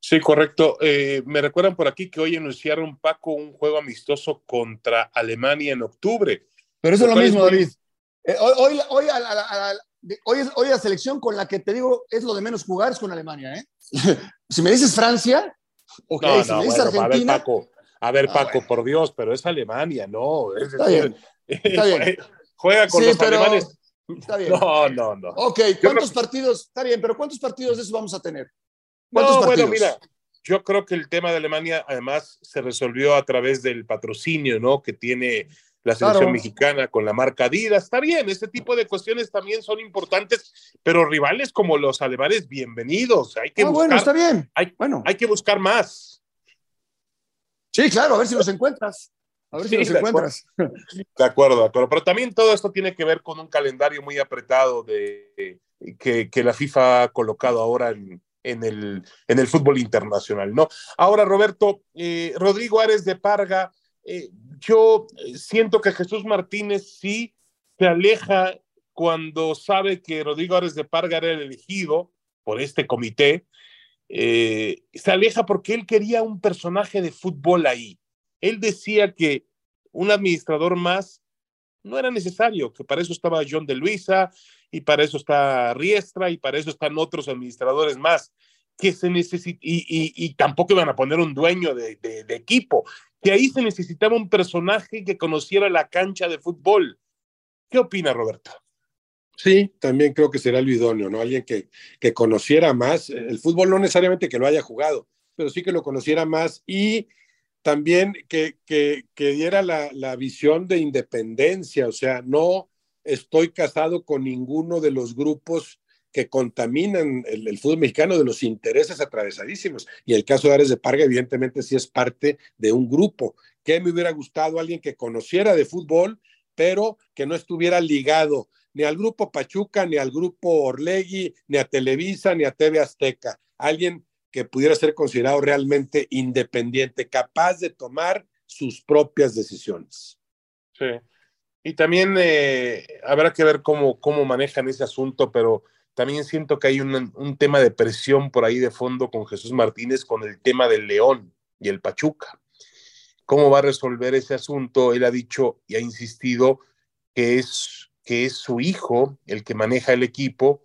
Sí, 0.00 0.20
correcto. 0.20 0.76
Eh, 0.82 1.22
me 1.24 1.40
recuerdan 1.40 1.76
por 1.76 1.88
aquí 1.88 2.10
que 2.10 2.20
hoy 2.20 2.36
anunciaron 2.36 2.98
Paco 2.98 3.32
un 3.32 3.54
juego 3.54 3.78
amistoso 3.78 4.42
contra 4.44 5.04
Alemania 5.14 5.72
en 5.72 5.82
octubre. 5.82 6.46
Pero 6.80 6.96
eso 6.96 7.04
es 7.06 7.14
lo 7.14 7.16
mismo, 7.16 7.42
David. 7.42 7.68
Eh, 8.24 8.36
hoy, 8.38 8.78
hoy, 8.90 9.06
hoy, 10.24 10.68
la 10.68 10.78
selección 10.78 11.20
con 11.20 11.36
la 11.36 11.46
que 11.46 11.58
te 11.58 11.72
digo 11.72 12.04
es 12.10 12.22
lo 12.24 12.34
de 12.34 12.42
menos 12.42 12.64
jugar 12.64 12.92
es 12.92 12.98
con 12.98 13.12
Alemania. 13.12 13.54
¿eh? 13.54 13.66
si 14.50 14.60
me 14.60 14.70
dices 14.70 14.94
Francia, 14.94 15.56
no, 16.08 16.44
si 16.44 16.52
me 16.52 16.64
dices 16.64 16.80
Argentina. 16.80 17.04
A 17.04 17.08
ver, 17.08 17.26
Paco, 17.26 17.70
a 18.00 18.10
ver, 18.10 18.26
ah, 18.28 18.32
Paco 18.32 18.66
por 18.66 18.84
Dios, 18.84 19.12
pero 19.12 19.32
es 19.32 19.44
Alemania, 19.46 20.06
no. 20.06 20.56
está 20.56 20.86
bien. 20.86 21.16
Está 21.46 21.84
bien. 21.84 22.16
Juega 22.56 22.88
con 22.88 23.04
los 23.04 23.20
alemanes. 23.20 23.78
Está 24.08 24.36
bien. 24.36 24.50
No, 24.50 24.88
no, 24.88 25.16
no. 25.16 25.30
Ok, 25.30 25.60
¿cuántos 25.80 26.12
partidos? 26.12 26.66
Está 26.66 26.82
bien, 26.82 27.00
pero 27.00 27.16
¿cuántos 27.16 27.38
partidos 27.38 27.76
de 27.76 27.82
eso 27.82 27.92
vamos 27.92 28.14
a 28.14 28.20
tener? 28.20 28.50
¿Cuántos 29.12 29.36
no, 29.36 29.42
partidos? 29.42 29.70
bueno, 29.70 29.86
mira, 29.86 29.98
yo 30.42 30.62
creo 30.62 30.84
que 30.84 30.94
el 30.94 31.08
tema 31.08 31.30
de 31.30 31.38
Alemania 31.38 31.84
además 31.88 32.38
se 32.42 32.60
resolvió 32.60 33.14
a 33.14 33.24
través 33.24 33.62
del 33.62 33.86
patrocinio, 33.86 34.60
¿no? 34.60 34.82
Que 34.82 34.92
tiene 34.92 35.48
la 35.84 35.94
selección 35.94 36.32
mexicana 36.32 36.88
con 36.88 37.04
la 37.04 37.12
marca 37.12 37.44
Adidas. 37.44 37.84
Está 37.84 38.00
bien, 38.00 38.28
este 38.28 38.48
tipo 38.48 38.74
de 38.74 38.86
cuestiones 38.86 39.30
también 39.30 39.62
son 39.62 39.78
importantes, 39.80 40.74
pero 40.82 41.08
rivales 41.08 41.52
como 41.52 41.76
los 41.76 42.02
alemanes, 42.02 42.48
bienvenidos. 42.48 43.36
Hay 43.36 43.50
que 43.50 43.62
ah, 43.62 43.66
buscar, 43.66 43.88
bueno, 43.88 43.96
está 43.96 44.12
bien. 44.12 44.50
Hay, 44.54 44.74
bueno. 44.76 45.02
hay 45.06 45.14
que 45.14 45.26
buscar 45.26 45.58
más. 45.58 46.22
Sí, 47.70 47.90
claro, 47.90 48.14
a 48.14 48.18
ver 48.18 48.26
si 48.26 48.34
los 48.34 48.48
encuentras. 48.48 49.12
A 49.50 49.58
ver 49.58 49.68
si 49.68 49.76
los 49.76 49.90
encuentras. 49.90 50.46
De 50.56 51.24
acuerdo, 51.24 51.60
de 51.60 51.66
acuerdo. 51.66 51.88
Pero 51.88 52.02
también 52.02 52.34
todo 52.34 52.52
esto 52.54 52.72
tiene 52.72 52.94
que 52.96 53.04
ver 53.04 53.22
con 53.22 53.38
un 53.38 53.48
calendario 53.48 54.00
muy 54.02 54.18
apretado 54.18 54.82
de, 54.82 55.60
que, 55.98 56.30
que 56.30 56.42
la 56.42 56.54
FIFA 56.54 57.02
ha 57.02 57.08
colocado 57.08 57.60
ahora 57.60 57.90
en, 57.90 58.22
en 58.42 58.62
el, 58.62 59.02
en 59.26 59.38
el 59.38 59.46
fútbol 59.48 59.78
internacional, 59.78 60.54
¿no? 60.54 60.68
Ahora, 60.96 61.24
Roberto, 61.24 61.82
eh, 61.94 62.32
Rodrigo 62.36 62.80
Ares 62.80 63.04
de 63.04 63.16
Parga, 63.16 63.72
eh, 64.04 64.30
yo 64.60 65.06
siento 65.34 65.80
que 65.80 65.92
Jesús 65.92 66.24
Martínez 66.24 66.98
sí 66.98 67.34
se 67.78 67.86
aleja 67.86 68.58
cuando 68.92 69.54
sabe 69.54 70.00
que 70.00 70.22
Rodrigo 70.22 70.56
Ares 70.56 70.74
de 70.74 70.84
Parga 70.84 71.18
era 71.18 71.32
el 71.32 71.40
elegido 71.40 72.12
por 72.44 72.60
este 72.60 72.86
comité, 72.86 73.46
eh, 74.08 74.82
se 74.92 75.10
aleja 75.10 75.46
porque 75.46 75.74
él 75.74 75.86
quería 75.86 76.22
un 76.22 76.40
personaje 76.40 77.02
de 77.02 77.10
fútbol 77.10 77.66
ahí. 77.66 77.98
Él 78.40 78.60
decía 78.60 79.14
que 79.14 79.46
un 79.90 80.10
administrador 80.10 80.76
más 80.76 81.22
no 81.82 81.98
era 81.98 82.10
necesario, 82.10 82.72
que 82.72 82.84
para 82.84 83.02
eso 83.02 83.12
estaba 83.12 83.42
John 83.48 83.66
de 83.66 83.74
Luisa 83.74 84.30
y 84.70 84.82
para 84.82 85.04
eso 85.04 85.16
está 85.16 85.74
Riestra 85.74 86.30
y 86.30 86.36
para 86.36 86.58
eso 86.58 86.70
están 86.70 86.98
otros 86.98 87.28
administradores 87.28 87.96
más 87.96 88.32
que 88.76 88.92
se 88.92 89.10
necesita, 89.10 89.58
y, 89.62 90.34
tampoco 90.34 90.74
iban 90.74 90.88
a 90.88 90.96
poner 90.96 91.18
un 91.18 91.34
dueño 91.34 91.74
de, 91.74 91.96
de, 91.96 92.34
equipo, 92.34 92.84
que 93.22 93.32
ahí 93.32 93.48
se 93.48 93.62
necesitaba 93.62 94.16
un 94.16 94.28
personaje 94.28 95.04
que 95.04 95.16
conociera 95.16 95.68
la 95.68 95.88
cancha 95.88 96.28
de 96.28 96.38
fútbol. 96.38 96.98
¿Qué 97.70 97.78
opina 97.78 98.12
Roberto? 98.12 98.50
Sí, 99.36 99.72
también 99.80 100.12
creo 100.12 100.30
que 100.30 100.38
será 100.38 100.58
el 100.58 100.68
idóneo, 100.68 101.10
¿no? 101.10 101.20
Alguien 101.20 101.44
que, 101.44 101.68
que 101.98 102.14
conociera 102.14 102.72
más 102.72 103.10
el 103.10 103.38
fútbol, 103.38 103.70
no 103.70 103.78
necesariamente 103.78 104.28
que 104.28 104.38
lo 104.38 104.46
haya 104.46 104.62
jugado, 104.62 105.08
pero 105.34 105.50
sí 105.50 105.62
que 105.62 105.72
lo 105.72 105.82
conociera 105.82 106.24
más 106.24 106.62
y 106.66 107.08
también 107.62 108.12
que, 108.28 108.58
que, 108.66 109.06
que 109.14 109.32
diera 109.32 109.62
la, 109.62 109.90
la, 109.92 110.14
visión 110.16 110.68
de 110.68 110.78
independencia, 110.78 111.88
o 111.88 111.92
sea, 111.92 112.22
no 112.22 112.68
estoy 113.04 113.50
casado 113.52 114.04
con 114.04 114.24
ninguno 114.24 114.80
de 114.80 114.90
los 114.90 115.16
grupos 115.16 115.80
que 116.14 116.28
contaminan 116.28 117.24
el, 117.26 117.58
fútbol 117.58 117.78
mexicano 117.78 118.16
de 118.16 118.24
los 118.24 118.44
intereses 118.44 119.00
atravesadísimos. 119.00 119.88
Y 120.06 120.14
el 120.14 120.24
caso 120.24 120.46
de 120.46 120.54
Ares 120.54 120.68
de 120.68 120.76
Parga, 120.76 121.02
evidentemente, 121.02 121.60
sí 121.60 121.74
es 121.74 121.88
parte 121.88 122.38
de 122.56 122.70
un 122.70 122.88
grupo. 122.88 123.34
que 123.64 123.80
me 123.80 123.90
hubiera 123.90 124.12
gustado? 124.12 124.60
Alguien 124.60 124.80
que 124.80 124.94
conociera 124.94 125.56
de 125.56 125.64
fútbol, 125.64 126.20
pero 126.54 126.98
que 127.14 127.26
no 127.26 127.34
estuviera 127.34 127.80
ligado 127.80 128.48
ni 128.74 128.84
al 128.84 128.96
grupo 128.96 129.32
Pachuca, 129.32 129.86
ni 129.86 129.96
al 129.96 130.12
grupo 130.12 130.62
Orlegui, 130.62 131.34
ni 131.48 131.58
a 131.58 131.64
Televisa, 131.64 132.32
ni 132.36 132.44
a 132.44 132.52
TV 132.52 132.78
Azteca. 132.78 133.40
Alguien 133.58 134.06
que 134.30 134.44
pudiera 134.44 134.76
ser 134.76 134.94
considerado 134.94 135.40
realmente 135.40 136.06
independiente, 136.10 137.08
capaz 137.08 137.58
de 137.58 137.70
tomar 137.70 138.24
sus 138.46 138.80
propias 138.82 139.34
decisiones. 139.34 140.20
Sí. 140.78 140.86
Y 141.64 141.74
también 141.74 142.14
eh, 142.18 142.86
habrá 143.02 143.32
que 143.32 143.42
ver 143.42 143.62
cómo, 143.62 143.98
cómo 143.98 144.24
manejan 144.24 144.68
ese 144.68 144.84
asunto, 144.84 145.32
pero 145.32 145.64
también 145.94 146.24
siento 146.24 146.58
que 146.58 146.68
hay 146.68 146.80
un, 146.80 147.36
tema 147.38 147.60
de 147.60 147.70
presión 147.70 148.30
por 148.30 148.44
ahí 148.44 148.58
de 148.58 148.70
fondo 148.70 149.10
con 149.10 149.26
Jesús 149.26 149.52
Martínez 149.52 150.04
con 150.04 150.22
el 150.22 150.40
tema 150.40 150.68
del 150.68 150.86
León 150.86 151.32
y 151.58 151.68
el 151.68 151.80
Pachuca. 151.80 152.40
¿Cómo 153.24 153.48
va 153.48 153.60
a 153.60 153.62
resolver 153.62 154.14
ese 154.14 154.34
asunto? 154.34 154.92
Él 154.92 155.04
ha 155.04 155.10
dicho 155.10 155.62
y 155.66 155.76
ha 155.76 155.80
insistido 155.80 156.60
que 157.14 157.38
es, 157.38 157.90
que 158.04 158.26
es 158.26 158.36
su 158.36 158.60
hijo 158.60 159.18
el 159.26 159.44
que 159.44 159.54
maneja 159.54 159.92
el 159.92 160.02
equipo, 160.02 160.64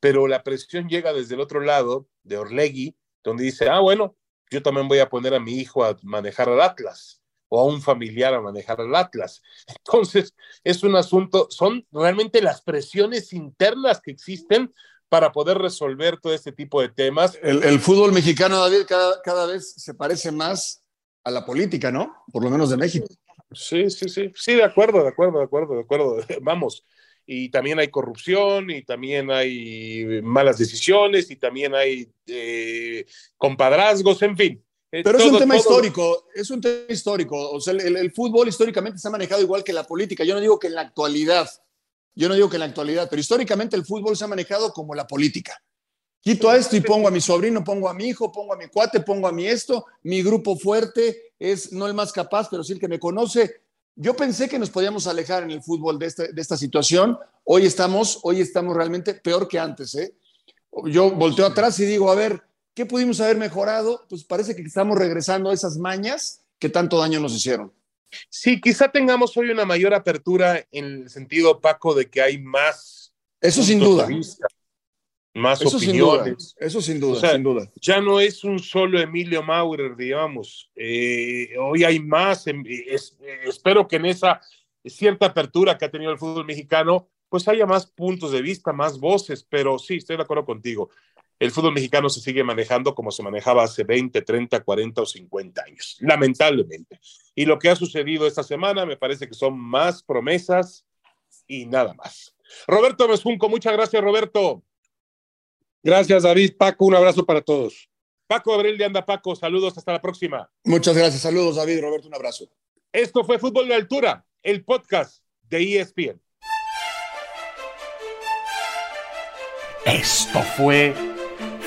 pero 0.00 0.26
la 0.26 0.42
presión 0.42 0.88
llega 0.88 1.12
desde 1.12 1.34
el 1.34 1.40
otro 1.40 1.60
lado, 1.60 2.08
de 2.24 2.38
Orlegui, 2.38 2.96
donde 3.22 3.44
dice, 3.44 3.68
ah, 3.68 3.80
bueno, 3.80 4.16
yo 4.50 4.62
también 4.62 4.88
voy 4.88 4.98
a 4.98 5.08
poner 5.08 5.34
a 5.34 5.40
mi 5.40 5.58
hijo 5.58 5.84
a 5.84 5.96
manejar 6.02 6.48
al 6.48 6.60
Atlas 6.60 7.21
o 7.54 7.60
a 7.60 7.64
un 7.64 7.82
familiar 7.82 8.32
a 8.32 8.40
manejar 8.40 8.80
el 8.80 8.94
Atlas. 8.94 9.42
Entonces, 9.84 10.34
es 10.64 10.82
un 10.82 10.96
asunto, 10.96 11.48
son 11.50 11.86
realmente 11.92 12.40
las 12.40 12.62
presiones 12.62 13.34
internas 13.34 14.00
que 14.00 14.10
existen 14.10 14.72
para 15.10 15.32
poder 15.32 15.58
resolver 15.58 16.18
todo 16.18 16.32
este 16.32 16.52
tipo 16.52 16.80
de 16.80 16.88
temas. 16.88 17.38
El, 17.42 17.78
fútbol 17.78 18.12
mexicano, 18.12 18.58
David, 18.58 18.86
cada, 18.88 19.20
cada, 19.20 19.44
vez 19.44 19.74
se 19.76 19.92
parece 19.92 20.32
más 20.32 20.82
a 21.24 21.30
la 21.30 21.44
política, 21.44 21.92
¿no? 21.92 22.24
Por 22.32 22.42
lo 22.42 22.48
menos 22.48 22.70
de 22.70 22.78
México. 22.78 23.06
Sí, 23.52 23.90
sí, 23.90 24.08
sí, 24.08 24.32
sí, 24.34 24.54
de 24.54 24.64
acuerdo, 24.64 25.02
de 25.02 25.10
acuerdo, 25.10 25.40
de 25.40 25.44
acuerdo, 25.44 25.74
de 25.74 25.80
acuerdo. 25.82 26.16
Vamos, 26.40 26.86
y 27.26 27.50
también 27.50 27.78
hay 27.78 27.88
corrupción 27.88 28.70
y 28.70 28.82
también 28.82 29.30
hay 29.30 30.22
malas 30.22 30.56
decisiones 30.56 31.30
y 31.30 31.36
también 31.36 31.74
hay 31.74 32.10
eh, 32.26 33.04
compadrazgos, 33.36 34.22
en 34.22 34.38
fin. 34.38 34.64
Pero 34.92 35.18
es 35.18 35.24
un 35.24 35.38
tema 35.38 35.56
histórico, 35.56 36.26
es 36.34 36.50
un 36.50 36.60
tema 36.60 36.84
histórico. 36.90 37.50
O 37.50 37.58
sea, 37.62 37.72
el, 37.72 38.12
fútbol 38.12 38.48
históricamente 38.48 38.98
se 38.98 39.08
ha 39.08 39.10
manejado 39.10 39.40
igual 39.40 39.64
que 39.64 39.72
la 39.72 39.84
política. 39.84 40.22
Yo 40.22 40.34
no 40.34 40.40
digo 40.40 40.58
que 40.58 40.66
en 40.66 40.74
la 40.74 40.82
actualidad, 40.82 41.48
yo 42.14 42.28
no 42.28 42.34
digo 42.34 42.50
que 42.50 42.56
en 42.56 42.60
la 42.60 42.66
actualidad, 42.66 43.08
pero 43.08 43.18
históricamente 43.18 43.74
el 43.74 43.86
fútbol 43.86 44.18
se 44.18 44.24
ha 44.24 44.28
manejado 44.28 44.70
como 44.74 44.94
la 44.94 45.06
política. 45.06 45.56
Quito 46.20 46.50
a 46.50 46.58
esto 46.58 46.76
y 46.76 46.82
pongo 46.82 47.08
a 47.08 47.10
mi 47.10 47.22
sobrino, 47.22 47.64
pongo 47.64 47.88
a 47.88 47.94
mi 47.94 48.08
hijo, 48.08 48.30
pongo 48.30 48.52
a 48.52 48.56
mi 48.56 48.68
cuate, 48.68 49.00
pongo 49.00 49.26
a 49.26 49.32
mi 49.32 49.46
esto. 49.46 49.86
Mi 50.02 50.22
grupo 50.22 50.56
fuerte 50.56 51.32
es 51.38 51.72
no 51.72 51.86
el 51.86 51.94
más 51.94 52.12
capaz, 52.12 52.48
pero 52.50 52.62
sí 52.62 52.74
el 52.74 52.78
que 52.78 52.86
me 52.86 53.00
conoce. 53.00 53.62
Yo 53.96 54.14
pensé 54.14 54.46
que 54.46 54.58
nos 54.58 54.68
podíamos 54.68 55.06
alejar 55.06 55.42
en 55.42 55.52
el 55.52 55.62
fútbol 55.62 55.98
de, 55.98 56.06
este, 56.06 56.32
de 56.34 56.42
esta 56.42 56.58
situación. 56.58 57.18
Hoy 57.44 57.64
estamos, 57.64 58.20
hoy 58.24 58.42
estamos 58.42 58.76
realmente 58.76 59.14
peor 59.14 59.48
que 59.48 59.58
antes. 59.58 59.94
¿eh? 59.94 60.14
Yo 60.84 61.10
volteo 61.12 61.46
atrás 61.46 61.80
y 61.80 61.86
digo, 61.86 62.10
a 62.10 62.14
ver, 62.14 62.42
¿qué 62.74 62.86
pudimos 62.86 63.20
haber 63.20 63.36
mejorado? 63.36 64.06
Pues 64.08 64.24
parece 64.24 64.54
que 64.56 64.62
estamos 64.62 64.98
regresando 64.98 65.50
a 65.50 65.54
esas 65.54 65.78
mañas 65.78 66.44
que 66.58 66.68
tanto 66.68 66.98
daño 66.98 67.20
nos 67.20 67.34
hicieron. 67.34 67.72
Sí, 68.28 68.60
quizá 68.60 68.90
tengamos 68.90 69.36
hoy 69.36 69.50
una 69.50 69.64
mayor 69.64 69.94
apertura 69.94 70.66
en 70.70 70.84
el 70.84 71.10
sentido, 71.10 71.60
Paco, 71.60 71.94
de 71.94 72.10
que 72.10 72.20
hay 72.20 72.38
más. 72.38 73.12
Eso 73.40 73.62
sin 73.62 73.80
duda. 73.80 74.06
más 75.34 75.62
eso 75.62 75.76
opiniones. 75.76 76.24
Sin 76.24 76.56
duda. 76.58 76.66
Eso 76.66 76.82
sin 76.82 77.00
duda, 77.00 77.32
sin 77.32 77.42
duda. 77.42 77.72
Ya 77.80 78.00
no 78.00 78.20
es 78.20 78.44
un 78.44 78.58
solo 78.58 79.00
Emilio 79.00 79.42
Maurer, 79.42 79.96
digamos. 79.96 80.70
Eh, 80.76 81.54
hoy 81.58 81.84
hay 81.84 82.00
más. 82.00 82.46
Em, 82.46 82.62
espero 83.44 83.88
que 83.88 83.96
en 83.96 84.06
esa 84.06 84.40
cierta 84.84 85.26
apertura 85.26 85.78
que 85.78 85.86
ha 85.86 85.90
tenido 85.90 86.12
el 86.12 86.18
fútbol 86.18 86.44
mexicano, 86.44 87.08
pues 87.28 87.48
haya 87.48 87.64
más 87.64 87.86
puntos 87.86 88.30
de 88.30 88.42
vista, 88.42 88.74
más 88.74 89.00
voces, 89.00 89.42
pero 89.48 89.78
sí, 89.78 89.96
estoy 89.96 90.16
de 90.16 90.22
acuerdo 90.22 90.44
contigo 90.44 90.90
el 91.42 91.50
fútbol 91.50 91.74
mexicano 91.74 92.08
se 92.08 92.20
sigue 92.20 92.44
manejando 92.44 92.94
como 92.94 93.10
se 93.10 93.20
manejaba 93.20 93.64
hace 93.64 93.82
20, 93.82 94.22
30, 94.22 94.60
40 94.62 95.02
o 95.02 95.06
50 95.06 95.64
años, 95.66 95.96
lamentablemente. 95.98 97.00
Y 97.34 97.46
lo 97.46 97.58
que 97.58 97.68
ha 97.68 97.74
sucedido 97.74 98.28
esta 98.28 98.44
semana 98.44 98.86
me 98.86 98.96
parece 98.96 99.26
que 99.26 99.34
son 99.34 99.58
más 99.58 100.04
promesas 100.04 100.86
y 101.48 101.66
nada 101.66 101.94
más. 101.94 102.36
Roberto 102.68 103.08
Mesunco, 103.08 103.48
muchas 103.48 103.72
gracias, 103.72 104.00
Roberto. 104.00 104.62
Gracias, 105.82 106.22
David. 106.22 106.52
Paco, 106.56 106.84
un 106.84 106.94
abrazo 106.94 107.26
para 107.26 107.40
todos. 107.40 107.90
Paco 108.28 108.54
Abril 108.54 108.78
de 108.78 108.84
Anda 108.84 109.04
Paco, 109.04 109.34
saludos, 109.34 109.76
hasta 109.76 109.90
la 109.90 110.00
próxima. 110.00 110.48
Muchas 110.62 110.96
gracias, 110.96 111.22
saludos, 111.22 111.56
David. 111.56 111.80
Roberto, 111.80 112.06
un 112.06 112.14
abrazo. 112.14 112.48
Esto 112.92 113.24
fue 113.24 113.40
Fútbol 113.40 113.66
de 113.66 113.74
Altura, 113.74 114.24
el 114.44 114.64
podcast 114.64 115.24
de 115.48 115.80
ESPN. 115.80 116.22
Esto 119.84 120.40
fue 120.56 120.94